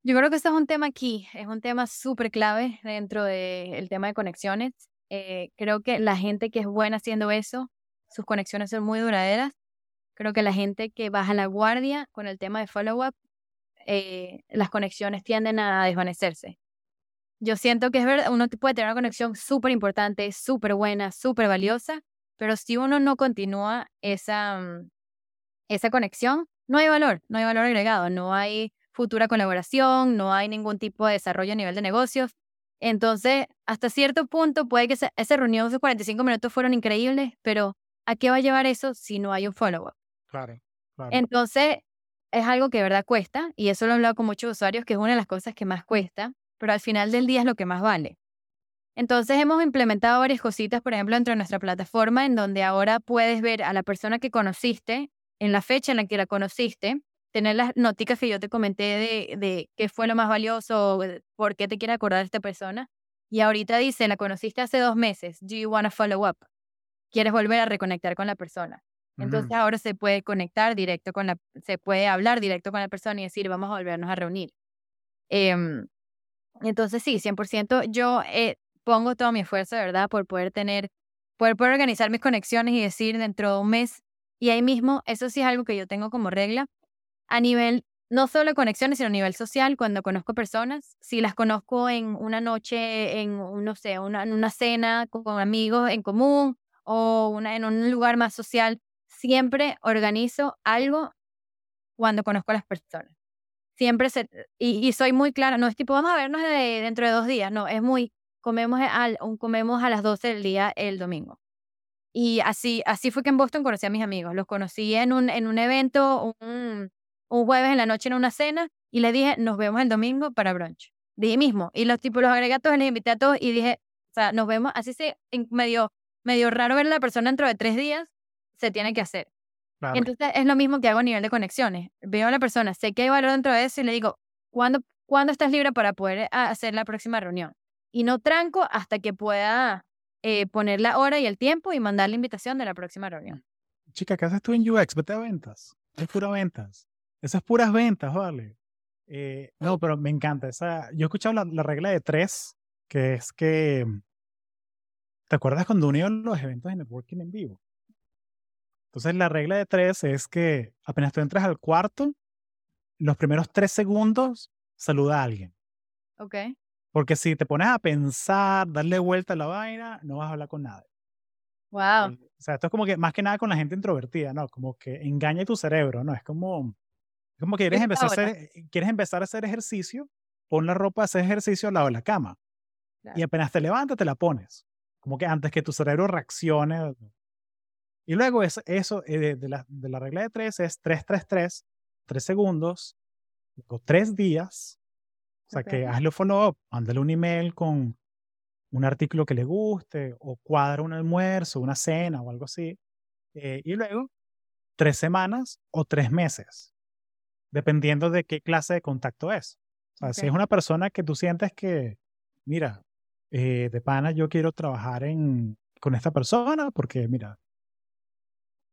[0.03, 3.89] Yo creo que ese es un tema aquí, es un tema súper clave dentro del
[3.89, 4.73] tema de conexiones.
[5.09, 7.69] Eh, creo que la gente que es buena haciendo eso,
[8.09, 9.53] sus conexiones son muy duraderas.
[10.15, 13.15] Creo que la gente que baja la guardia con el tema de follow-up
[13.87, 16.59] eh, las conexiones tienden a desvanecerse.
[17.39, 21.47] Yo siento que es verdad, uno puede tener una conexión súper importante, súper buena, súper
[21.47, 22.01] valiosa,
[22.37, 24.89] pero si uno no continúa esa, mm,
[25.69, 30.49] esa conexión, no hay valor, no hay valor agregado, no hay futura colaboración, no hay
[30.49, 32.31] ningún tipo de desarrollo a nivel de negocios.
[32.81, 37.75] Entonces, hasta cierto punto puede que esa reunión de 45 minutos fueron increíbles, pero
[38.07, 39.93] ¿a qué va a llevar eso si no hay un follow-up?
[40.27, 40.59] Claro,
[40.95, 41.11] claro.
[41.13, 41.77] Entonces,
[42.31, 44.93] es algo que de verdad cuesta, y eso lo he hablado con muchos usuarios, que
[44.93, 47.55] es una de las cosas que más cuesta, pero al final del día es lo
[47.55, 48.17] que más vale.
[48.95, 53.41] Entonces hemos implementado varias cositas, por ejemplo, dentro de nuestra plataforma, en donde ahora puedes
[53.41, 57.01] ver a la persona que conociste en la fecha en la que la conociste,
[57.31, 60.99] tener las noticas que yo te comenté de, de qué fue lo más valioso,
[61.35, 62.89] por qué te quiere acordar esta persona.
[63.29, 66.37] Y ahorita dice, la conociste hace dos meses, do you want to follow up?
[67.17, 68.83] ¿Quieres volver a reconectar con la persona?
[69.17, 73.19] Entonces ahora se puede conectar directo con la, se puede hablar directo con la persona
[73.19, 74.51] y decir, vamos a volvernos a reunir.
[75.27, 75.87] Em,
[76.61, 80.89] entonces sí, 100% yo eh, pongo todo mi esfuerzo, de verdad, por poder tener,
[81.37, 84.03] poder, poder organizar mis conexiones y decir dentro de un mes,
[84.39, 86.67] y ahí mismo, eso sí es algo que yo tengo como regla,
[87.27, 91.33] a nivel, no solo de conexiones, sino a nivel social, cuando conozco personas, si las
[91.33, 96.59] conozco en una noche, en, no sé, una, en una cena con amigos en común
[96.87, 101.11] o una, en un lugar más social, siempre organizo algo
[101.97, 103.11] cuando conozco a las personas.
[103.77, 107.11] Siempre se, y, soy muy clara, no es tipo, vamos a vernos de, dentro de
[107.11, 111.39] dos días, no, es muy, comemos, al, comemos a las 12 del día el domingo.
[112.13, 114.33] Y así, así fue que en Boston conocí a mis amigos.
[114.33, 116.89] Los conocí en un, en un evento, un,
[117.29, 120.31] un jueves en la noche en una cena, y les dije, nos vemos el domingo
[120.31, 120.93] para brunch.
[121.17, 121.69] Dije mismo.
[121.73, 123.79] Y los tipos, los agregué a todos, les invité a todos y dije,
[124.11, 125.17] o sea, nos vemos, así se,
[125.51, 125.91] medio,
[126.27, 128.07] medio raro ver a la persona dentro de tres días,
[128.57, 129.27] se tiene que hacer.
[129.93, 131.89] Entonces es lo mismo que hago a nivel de conexiones.
[132.01, 134.19] Veo a la persona, sé que hay valor dentro de eso y le digo,
[134.51, 137.53] ¿cuándo, ¿cuándo estás libre para poder eh, hacer la próxima reunión?
[137.91, 139.85] Y no tranco hasta que pueda
[140.21, 143.45] eh, poner la hora y el tiempo y mandar la invitación de la próxima reunión.
[143.93, 144.95] Chica, ¿qué haces tú en UX?
[144.95, 145.75] Vete a ventas.
[145.95, 146.89] Es pura ventas.
[147.21, 148.57] Esas puras ventas, vale.
[149.07, 150.49] Eh, no, pero me encanta.
[150.49, 152.57] Esa, yo he escuchado la, la regla de tres,
[152.89, 153.85] que es que,
[155.27, 157.61] ¿te acuerdas cuando unieron los eventos de networking en vivo?
[158.87, 162.13] Entonces la regla de tres es que apenas tú entras al cuarto,
[162.97, 165.53] los primeros tres segundos saluda a alguien.
[166.17, 166.35] Ok.
[166.91, 170.47] Porque si te pones a pensar, darle vuelta a la vaina, no vas a hablar
[170.47, 170.87] con nadie.
[171.69, 172.13] Wow.
[172.13, 174.47] O sea, esto es como que más que nada con la gente introvertida, ¿no?
[174.47, 176.13] Como que engaña tu cerebro, ¿no?
[176.13, 176.75] Es como,
[177.35, 180.09] es como que quieres empezar, a hacer, quieres empezar a hacer ejercicio,
[180.47, 182.35] pon la ropa a hacer ejercicio al lado de la cama.
[183.15, 184.65] Y apenas te levantas, te la pones.
[185.07, 186.93] Como que antes que tu cerebro reaccione,
[188.05, 191.65] y luego es, eso eh, de, la, de, la, regla de tres es 333,
[192.07, 192.97] 3 segundos,
[193.55, 194.81] luego 3 días.
[195.45, 197.97] O sea, que hazle follow-up, mándale un email con
[198.71, 202.77] un artículo que le guste o cuadra un almuerzo, una cena o algo así.
[203.33, 204.11] Eh, y luego
[204.75, 206.75] tres semanas o tres meses,
[207.49, 209.57] dependiendo de qué clase de contacto es.
[209.93, 211.97] O sea, si es una persona que tú sientes que,
[212.43, 212.83] mira,
[213.31, 217.39] eh, de pana yo quiero trabajar en, con esta persona porque, mira,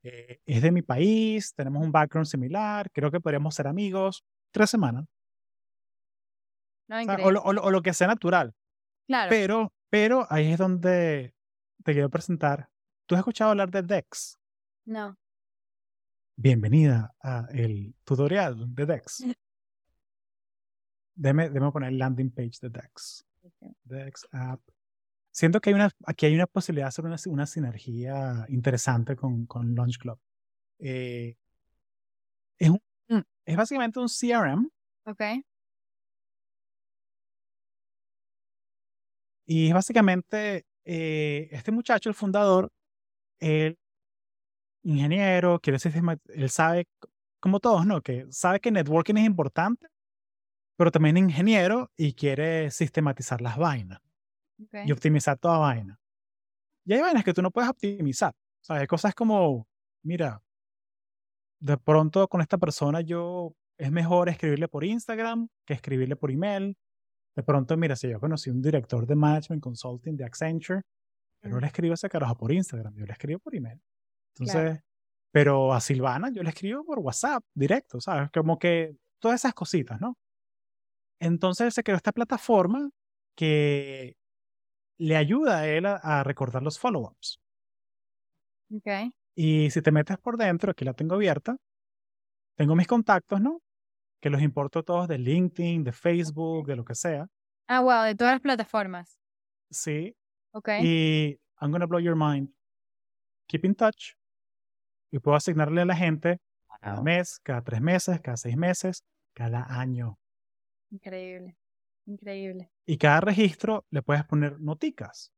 [0.02, 4.70] eh, es de mi país, tenemos un background similar, creo que podríamos ser amigos, tres
[4.70, 5.06] semanas.
[6.88, 8.54] o, lo, que sea natural.
[9.06, 9.30] Claro.
[9.30, 11.34] Pero, pero ahí es donde
[11.82, 12.68] te quiero presentar.
[13.06, 14.38] ¿Tú has escuchado hablar de Dex?
[14.86, 15.16] No.
[16.36, 19.24] Bienvenida a el tutorial de Dex.
[21.14, 23.24] déme, poner el landing page de Dex.
[23.84, 24.60] Dex app
[25.34, 29.46] siento que hay una, aquí hay una posibilidad de hacer una, una sinergia interesante con,
[29.46, 30.18] con Launch Club.
[30.78, 31.36] Eh,
[32.58, 34.70] es, un, mm, es básicamente un CRM.
[35.06, 35.20] Ok.
[39.46, 42.70] Y es básicamente eh, este muchacho, el fundador,
[43.40, 43.76] el
[44.84, 45.92] ingeniero, quiere decir,
[46.28, 46.86] él sabe,
[47.40, 48.00] como todos, ¿no?
[48.00, 49.86] Que sabe que networking es importante,
[50.76, 54.00] pero también ingeniero y quiere sistematizar las vainas
[54.84, 55.98] y optimizar toda vaina.
[56.84, 58.32] Y hay vainas que tú no puedes optimizar.
[58.34, 59.66] O sea, hay cosas como,
[60.02, 60.42] mira,
[61.60, 66.76] de pronto con esta persona yo es mejor escribirle por Instagram que escribirle por email.
[67.36, 70.82] De pronto, mira, si yo conocí un director de management consulting de Accenture,
[71.40, 73.80] pero le escribo ese carajo por Instagram, yo le escribo por email.
[74.34, 74.80] Entonces,
[75.30, 78.30] pero a Silvana yo le escribo por WhatsApp directo, ¿sabes?
[78.32, 80.16] Como que todas esas cositas, ¿no?
[81.24, 82.90] Entonces se creó esta plataforma
[83.36, 84.16] que
[84.98, 87.40] le ayuda a él a, recordar los follow-ups.
[88.70, 89.12] Okay.
[89.34, 91.56] Y si te metes por dentro, aquí la tengo abierta,
[92.56, 93.60] tengo mis contactos, ¿no?
[94.24, 97.26] que los importo todos de LinkedIn, de Facebook, de lo que sea.
[97.68, 99.18] Ah, wow, de todas las plataformas.
[99.70, 100.16] Sí.
[100.52, 100.70] Ok.
[100.80, 102.48] Y I'm gonna blow your mind.
[103.48, 104.14] Keep in touch.
[105.10, 106.40] Y puedo asignarle a la gente
[106.80, 109.04] cada mes, cada tres meses, cada seis meses,
[109.34, 110.18] cada año.
[110.94, 111.56] Increíble.
[112.06, 112.70] Increíble.
[112.86, 115.32] Y cada registro le puedes poner noticas.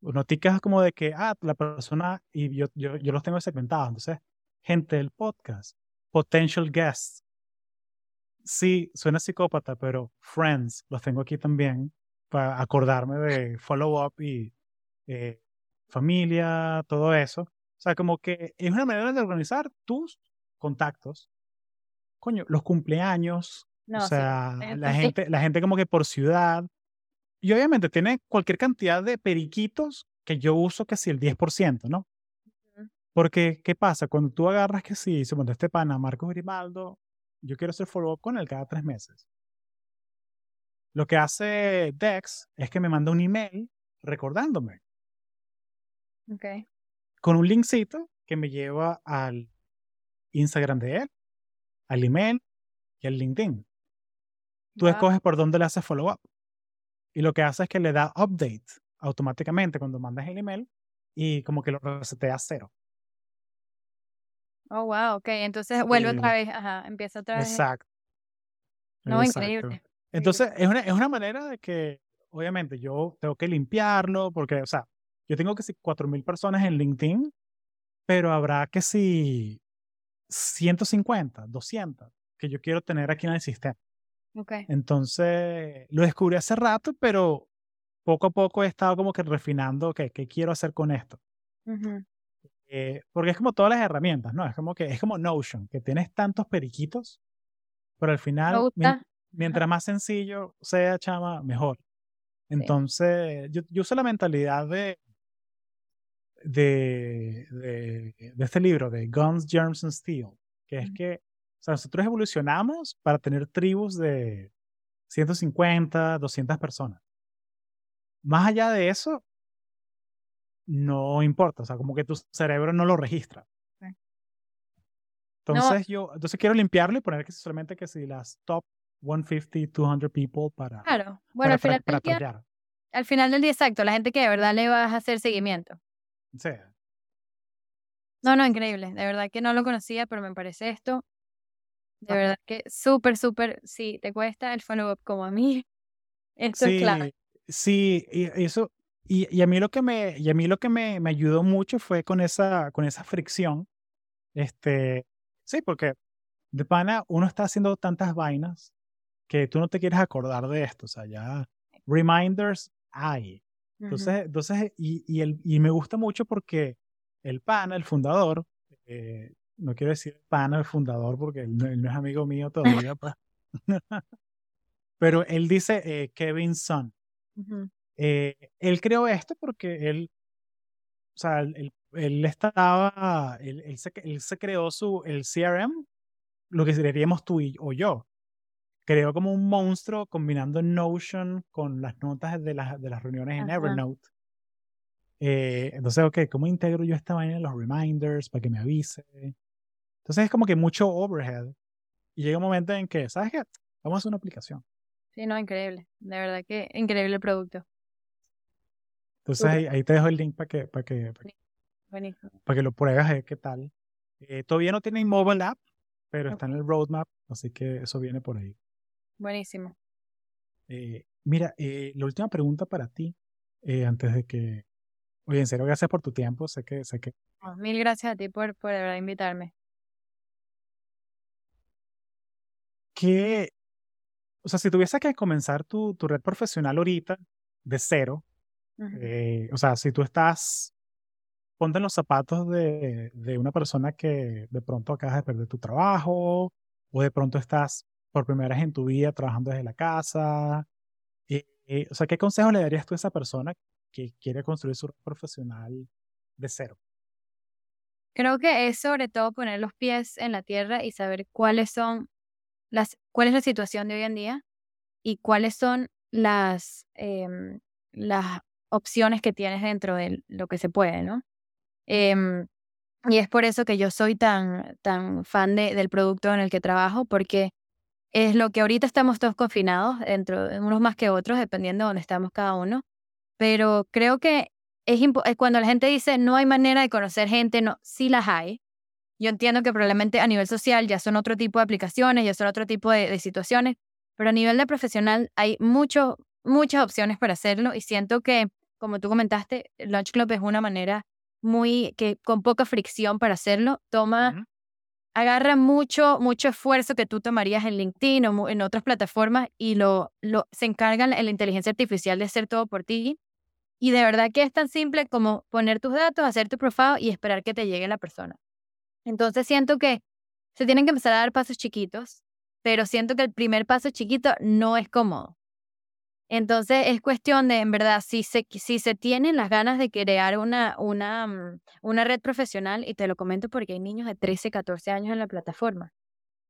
[0.00, 3.88] Noticas como de que, ah, la persona, y yo, yo, yo los tengo segmentados.
[3.88, 4.18] Entonces,
[4.62, 5.76] gente del podcast,
[6.10, 7.24] potential guests.
[8.44, 11.92] Sí, suena psicópata, pero friends, los tengo aquí también
[12.30, 14.54] para acordarme de follow up y
[15.06, 15.42] eh,
[15.88, 17.42] familia, todo eso.
[17.42, 20.18] O sea, como que es una manera de organizar tus
[20.56, 21.28] contactos.
[22.18, 23.68] Coño, los cumpleaños.
[23.88, 25.00] No, o sí, sea, esto la sí.
[25.00, 26.64] gente, la gente como que por ciudad.
[27.40, 32.06] Y obviamente tiene cualquier cantidad de periquitos que yo uso que si el 10%, ¿no?
[33.14, 34.06] Porque, ¿qué pasa?
[34.06, 36.98] Cuando tú agarras que si, se monta este pana, Marcos Grimaldo,
[37.40, 39.26] yo quiero hacer follow-up con él cada tres meses.
[40.92, 43.70] Lo que hace Dex es que me manda un email
[44.02, 44.82] recordándome
[46.30, 46.44] Ok.
[47.20, 49.48] con un linkcito que me lleva al
[50.32, 51.08] Instagram de él,
[51.88, 52.40] al email
[53.00, 53.66] y al LinkedIn.
[54.78, 54.88] Tú Wow.
[54.88, 56.20] escoges por dónde le haces follow-up.
[57.14, 58.64] Y lo que hace es que le da update
[59.00, 60.68] automáticamente cuando mandas el email
[61.16, 62.70] y como que lo resetea a cero.
[64.70, 65.28] Oh, wow, ok.
[65.28, 67.64] Entonces vuelve otra vez, ajá, empieza otra vez.
[67.64, 67.84] Exacto.
[69.06, 69.24] No, Exacto.
[69.24, 69.82] increíble.
[70.12, 72.00] Entonces, es una, es una manera de que,
[72.30, 74.84] obviamente, yo tengo que limpiarlo, porque, o sea,
[75.28, 77.30] yo tengo que si 4.000 personas en LinkedIn,
[78.06, 79.60] pero habrá que si
[80.30, 83.76] 150, 200 que yo quiero tener aquí en el sistema.
[84.34, 84.52] Ok.
[84.68, 87.48] Entonces, lo descubrí hace rato, pero
[88.04, 91.20] poco a poco he estado como que refinando, ok, ¿qué quiero hacer con esto?
[91.66, 92.04] Ujú.
[92.70, 94.46] Eh, porque es como todas las herramientas, ¿no?
[94.46, 97.20] Es como que es como Notion, que tienes tantos periquitos,
[97.98, 99.02] pero al final, mien-
[99.32, 101.78] mientras más sencillo sea, chama, mejor.
[102.50, 104.98] Entonces, yo, yo uso la mentalidad de,
[106.44, 110.28] de, de, de este libro, de Guns, Germs and Steel,
[110.66, 110.94] que es Ujú.
[110.94, 111.20] que
[111.58, 114.52] o sea, nosotros evolucionamos para tener tribus de
[115.08, 117.02] 150, 200 personas.
[118.22, 119.24] Más allá de eso,
[120.66, 123.46] no importa, o sea, como que tu cerebro no lo registra.
[123.80, 123.86] Sí.
[125.46, 128.64] Entonces yo, entonces quiero limpiarlo y poner que solamente que si las top
[129.00, 131.22] 150, 200 people para, Claro.
[131.32, 132.44] Bueno, para, al final, para del día,
[132.92, 135.80] al final del día, exacto, la gente que de verdad le vas a hacer seguimiento.
[136.36, 136.50] Sí.
[138.22, 138.92] No, no, increíble.
[138.92, 141.04] De verdad que no lo conocía, pero me parece esto.
[142.00, 145.64] De verdad que súper, súper, si te cuesta el follow-up como a mí,
[146.36, 147.14] esto es clave.
[147.48, 148.70] Sí, sí, y eso,
[149.06, 151.42] y, y a mí lo que me, y a mí lo que me, me ayudó
[151.42, 153.66] mucho fue con esa, con esa fricción.
[154.34, 155.06] Este,
[155.44, 155.94] sí, porque
[156.52, 158.72] de pana uno está haciendo tantas vainas
[159.28, 160.86] que tú no te quieres acordar de esto.
[160.86, 161.48] O sea, ya
[161.86, 163.42] reminders hay.
[163.80, 166.76] Entonces, entonces y, y, el, y me gusta mucho porque
[167.22, 168.44] el pana, el fundador,
[168.86, 172.50] eh, no quiero decir pana, el fundador, porque él no, él no es amigo mío
[172.50, 173.14] todavía, pues.
[174.98, 176.92] pero él dice eh, Kevin Sun.
[177.96, 180.10] Eh, él creó esto porque él,
[181.14, 185.84] o sea, él, estaba, él, él se, él se creó su, el CRM,
[186.50, 188.06] lo que diríamos tú y, o yo.
[188.84, 193.50] Creó como un monstruo combinando Notion con las notas de las, de las reuniones en.
[193.50, 194.08] Evernote.
[195.20, 199.04] Eh, entonces, ok, ¿cómo integro yo esta vaina en los reminders para que me avise?
[200.08, 201.48] Entonces es como que mucho overhead.
[202.14, 203.42] Y llega un momento en que, ¿sabes qué?
[203.82, 204.64] Vamos a hacer una aplicación.
[205.10, 205.86] Sí, no, increíble.
[205.98, 207.66] De verdad que increíble el producto.
[209.18, 211.36] Entonces ahí, ahí te dejo el link para que, para que, para que,
[211.90, 212.30] Buenísimo.
[212.42, 213.70] para que lo pruebes a ver qué tal.
[214.20, 215.58] Eh, todavía no tiene mobile app,
[216.08, 218.56] pero está en el roadmap, así que eso viene por ahí.
[219.18, 219.76] Buenísimo.
[220.68, 223.14] Eh, mira, eh, la última pregunta para ti,
[223.60, 224.64] eh, antes de que...
[225.26, 226.48] Oye, en serio, gracias por tu tiempo.
[226.48, 227.12] Sé que, sé que
[227.58, 229.54] mil gracias a ti por, por invitarme.
[232.98, 233.50] Que,
[234.42, 237.16] o sea, si tuviese que comenzar tu, tu red profesional ahorita
[237.62, 238.24] de cero,
[239.00, 240.74] eh, o sea, si tú estás,
[241.58, 245.58] ponte en los zapatos de, de una persona que de pronto acabas de perder tu
[245.58, 246.52] trabajo
[246.90, 250.66] o de pronto estás por primera vez en tu vida trabajando desde la casa,
[251.28, 253.54] eh, eh, o sea, ¿qué consejo le darías tú a esa persona
[253.92, 255.88] que quiere construir su red profesional
[256.36, 256.76] de cero?
[258.12, 262.08] Creo que es sobre todo poner los pies en la tierra y saber cuáles son
[262.70, 264.42] las, cuál es la situación de hoy en día
[265.04, 267.60] y cuáles son las, em,
[267.92, 268.40] las
[268.70, 271.22] opciones que tienes dentro de lo que se puede, ¿no?
[271.86, 272.46] Em,
[273.08, 276.50] y es por eso que yo soy tan, tan fan de- del producto en el
[276.50, 277.50] que trabajo, porque
[278.12, 282.00] es lo que ahorita estamos todos confinados, dentro, unos más que otros, dependiendo de dónde
[282.02, 282.82] estamos cada uno.
[283.38, 284.50] Pero creo que
[284.86, 288.28] es, es cuando la gente dice no hay manera de conocer gente, no, sí las
[288.28, 288.60] hay.
[289.18, 292.46] Yo entiendo que probablemente a nivel social ya son otro tipo de aplicaciones, ya son
[292.46, 293.76] otro tipo de, de situaciones,
[294.16, 298.48] pero a nivel de profesional hay mucho, muchas opciones para hacerlo y siento que,
[298.78, 301.06] como tú comentaste, Lunch Club es una manera
[301.42, 304.46] muy, que con poca fricción para hacerlo, toma,
[305.14, 310.12] agarra mucho, mucho esfuerzo que tú tomarías en LinkedIn o en otras plataformas y lo,
[310.20, 313.18] lo, se encargan en la inteligencia artificial de hacer todo por ti.
[313.80, 317.10] Y de verdad que es tan simple como poner tus datos, hacer tu profile y
[317.10, 318.36] esperar que te llegue la persona.
[319.08, 320.02] Entonces siento que
[320.54, 322.22] se tienen que empezar a dar pasos chiquitos,
[322.62, 325.36] pero siento que el primer paso chiquito no es cómodo.
[326.28, 330.36] Entonces es cuestión de, en verdad, si se, si se tienen las ganas de crear
[330.36, 334.50] una, una, mm, una red profesional, y te lo comento porque hay niños de 13,
[334.50, 335.94] 14 años en la plataforma.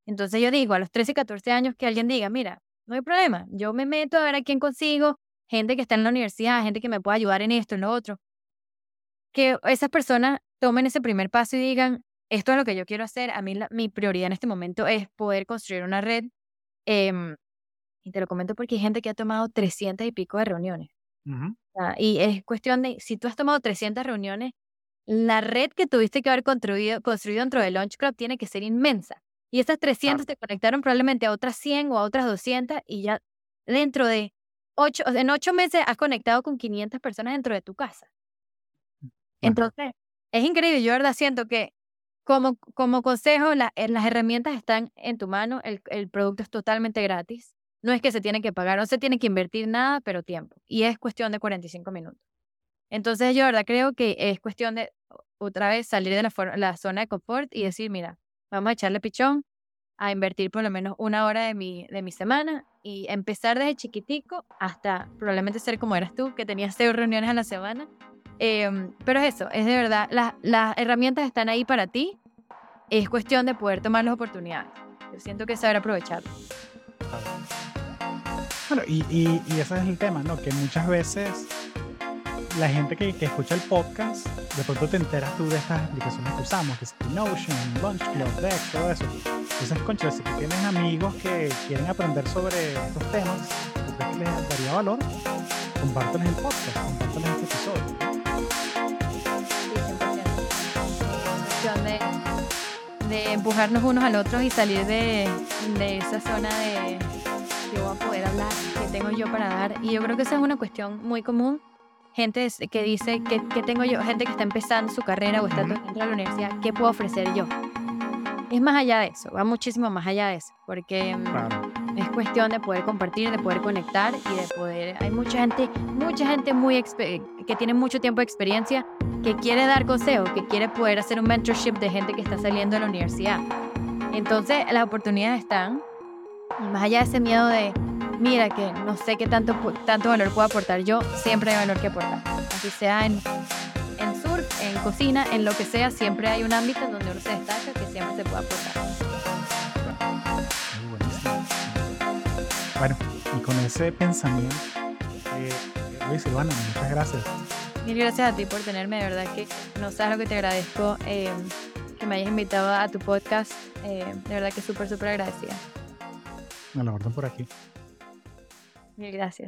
[0.04, 3.46] Entonces yo digo, a los 13, 14 años que alguien diga, mira, no hay problema,
[3.50, 6.80] yo me meto a ver a quién consigo, gente que está en la universidad, gente
[6.80, 8.18] que me pueda ayudar en esto, en lo otro.
[9.32, 13.04] Que esas personas tomen ese primer paso y digan, esto es lo que yo quiero
[13.04, 16.24] hacer, a mí mi prioridad en este momento es poder construir una red.
[16.86, 17.36] Em,
[18.04, 20.88] y te lo comento porque hay gente que ha tomado 300 y pico de reuniones.
[21.98, 24.52] y es cuestión de, si tú has tomado 300 reuniones,
[25.06, 28.62] la red que tuviste que haber construido, construido dentro de Launch Club tiene que ser
[28.64, 29.22] inmensa.
[29.52, 33.20] Y esas 300 te conectaron probablemente a otras 100 o a otras 200 y ya
[33.66, 34.32] dentro de
[34.76, 38.08] 8, en 8 meses has conectado con 500 personas dentro de tu casa.
[39.42, 39.92] Entonces,
[40.32, 40.82] es increíble.
[40.82, 41.72] Yo, verdad, siento que
[42.28, 47.02] como, como consejo, eh, las herramientas están en tu mano, el, el producto es totalmente
[47.02, 47.56] gratis.
[47.80, 50.54] No es que se tiene que pagar, no se tiene que invertir nada, pero tiempo.
[50.66, 52.20] Y es cuestión de 45 minutos.
[52.90, 54.92] Entonces yo, verdad, creo que es cuestión de
[55.38, 58.18] otra vez salir de la, la zona de confort y decir, mira,
[58.50, 59.46] vamos a echarle pichón,
[59.96, 63.74] a invertir por lo menos una hora de mi, de mi semana y empezar desde
[63.74, 67.88] chiquitico hasta probablemente ser como eras tú, que tenías seis reuniones a la semana.
[68.38, 70.08] Em, pero es eso, es de verdad,
[70.42, 72.18] las herramientas están ahí para ti,
[72.90, 74.70] es cuestión de poder tomar las oportunidades.
[75.12, 76.30] Yo siento que saber aprovecharlo.
[78.68, 80.36] Bueno, y, y, y, ese es el tema, ¿no?
[80.36, 81.46] Que muchas veces
[82.58, 86.32] la gente que, que, escucha el podcast, de pronto te enteras tú de estas aplicaciones
[86.34, 89.04] que usamos, que es Notion, Lunch Club, Deck, todo eso.
[89.24, 94.18] Entonces, concha, si tú tienes amigos que quieren aprender sobre estos temas, ¿tú crees que
[94.18, 94.98] les daría valor?
[95.80, 98.07] Compárteles el podcast, compárteles este episodio.
[101.82, 101.98] De,
[103.08, 105.28] de empujarnos unos al otro y salir de,
[105.78, 106.98] de esa zona de
[107.74, 109.74] yo voy a poder hablar, qué tengo yo para dar.
[109.82, 111.60] Y yo creo que esa es una cuestión muy común.
[112.14, 114.02] Gente que dice, que, tengo yo?
[114.02, 117.32] Gente que está empezando su carrera o está dentro de la universidad, ¿qué puedo ofrecer
[117.34, 117.46] yo?
[118.50, 122.50] Es más allá de eso, va muchísimo más allá de eso, porque mm, es cuestión
[122.50, 124.96] de poder compartir, de poder conectar y de poder...
[125.00, 128.86] Hay mucha gente, mucha gente muy que tiene mucho tiempo de experiencia,
[129.22, 132.76] que quiere dar consejos, que quiere poder hacer un mentorship de gente que está saliendo
[132.76, 133.38] de la universidad.
[134.14, 135.82] Entonces, las oportunidades están,
[136.58, 137.74] y más allá de ese miedo de,
[138.18, 141.88] mira, que no sé qué tanto, tanto valor puedo aportar yo, siempre hay valor que
[141.88, 142.22] aportar.
[142.50, 143.20] Así sea en,
[143.98, 147.20] en surf, en cocina, en lo que sea, siempre hay un ámbito en donde uno
[147.20, 148.72] se destaca que siempre se puede aportar.
[150.80, 151.46] Muy buenísimo.
[152.78, 152.96] Bueno,
[153.36, 154.56] y con ese pensamiento,
[155.36, 155.52] eh,
[156.08, 157.24] Luis Silvana, muchas gracias.
[157.86, 159.46] Mil gracias a ti por tenerme, de verdad que
[159.80, 161.32] no sabes lo que te agradezco eh,
[161.98, 163.52] que me hayas invitado a tu podcast.
[163.84, 165.54] Eh, de verdad que súper, súper agradecida.
[166.74, 167.46] Me lo orden por aquí.
[168.96, 169.46] Mil gracias.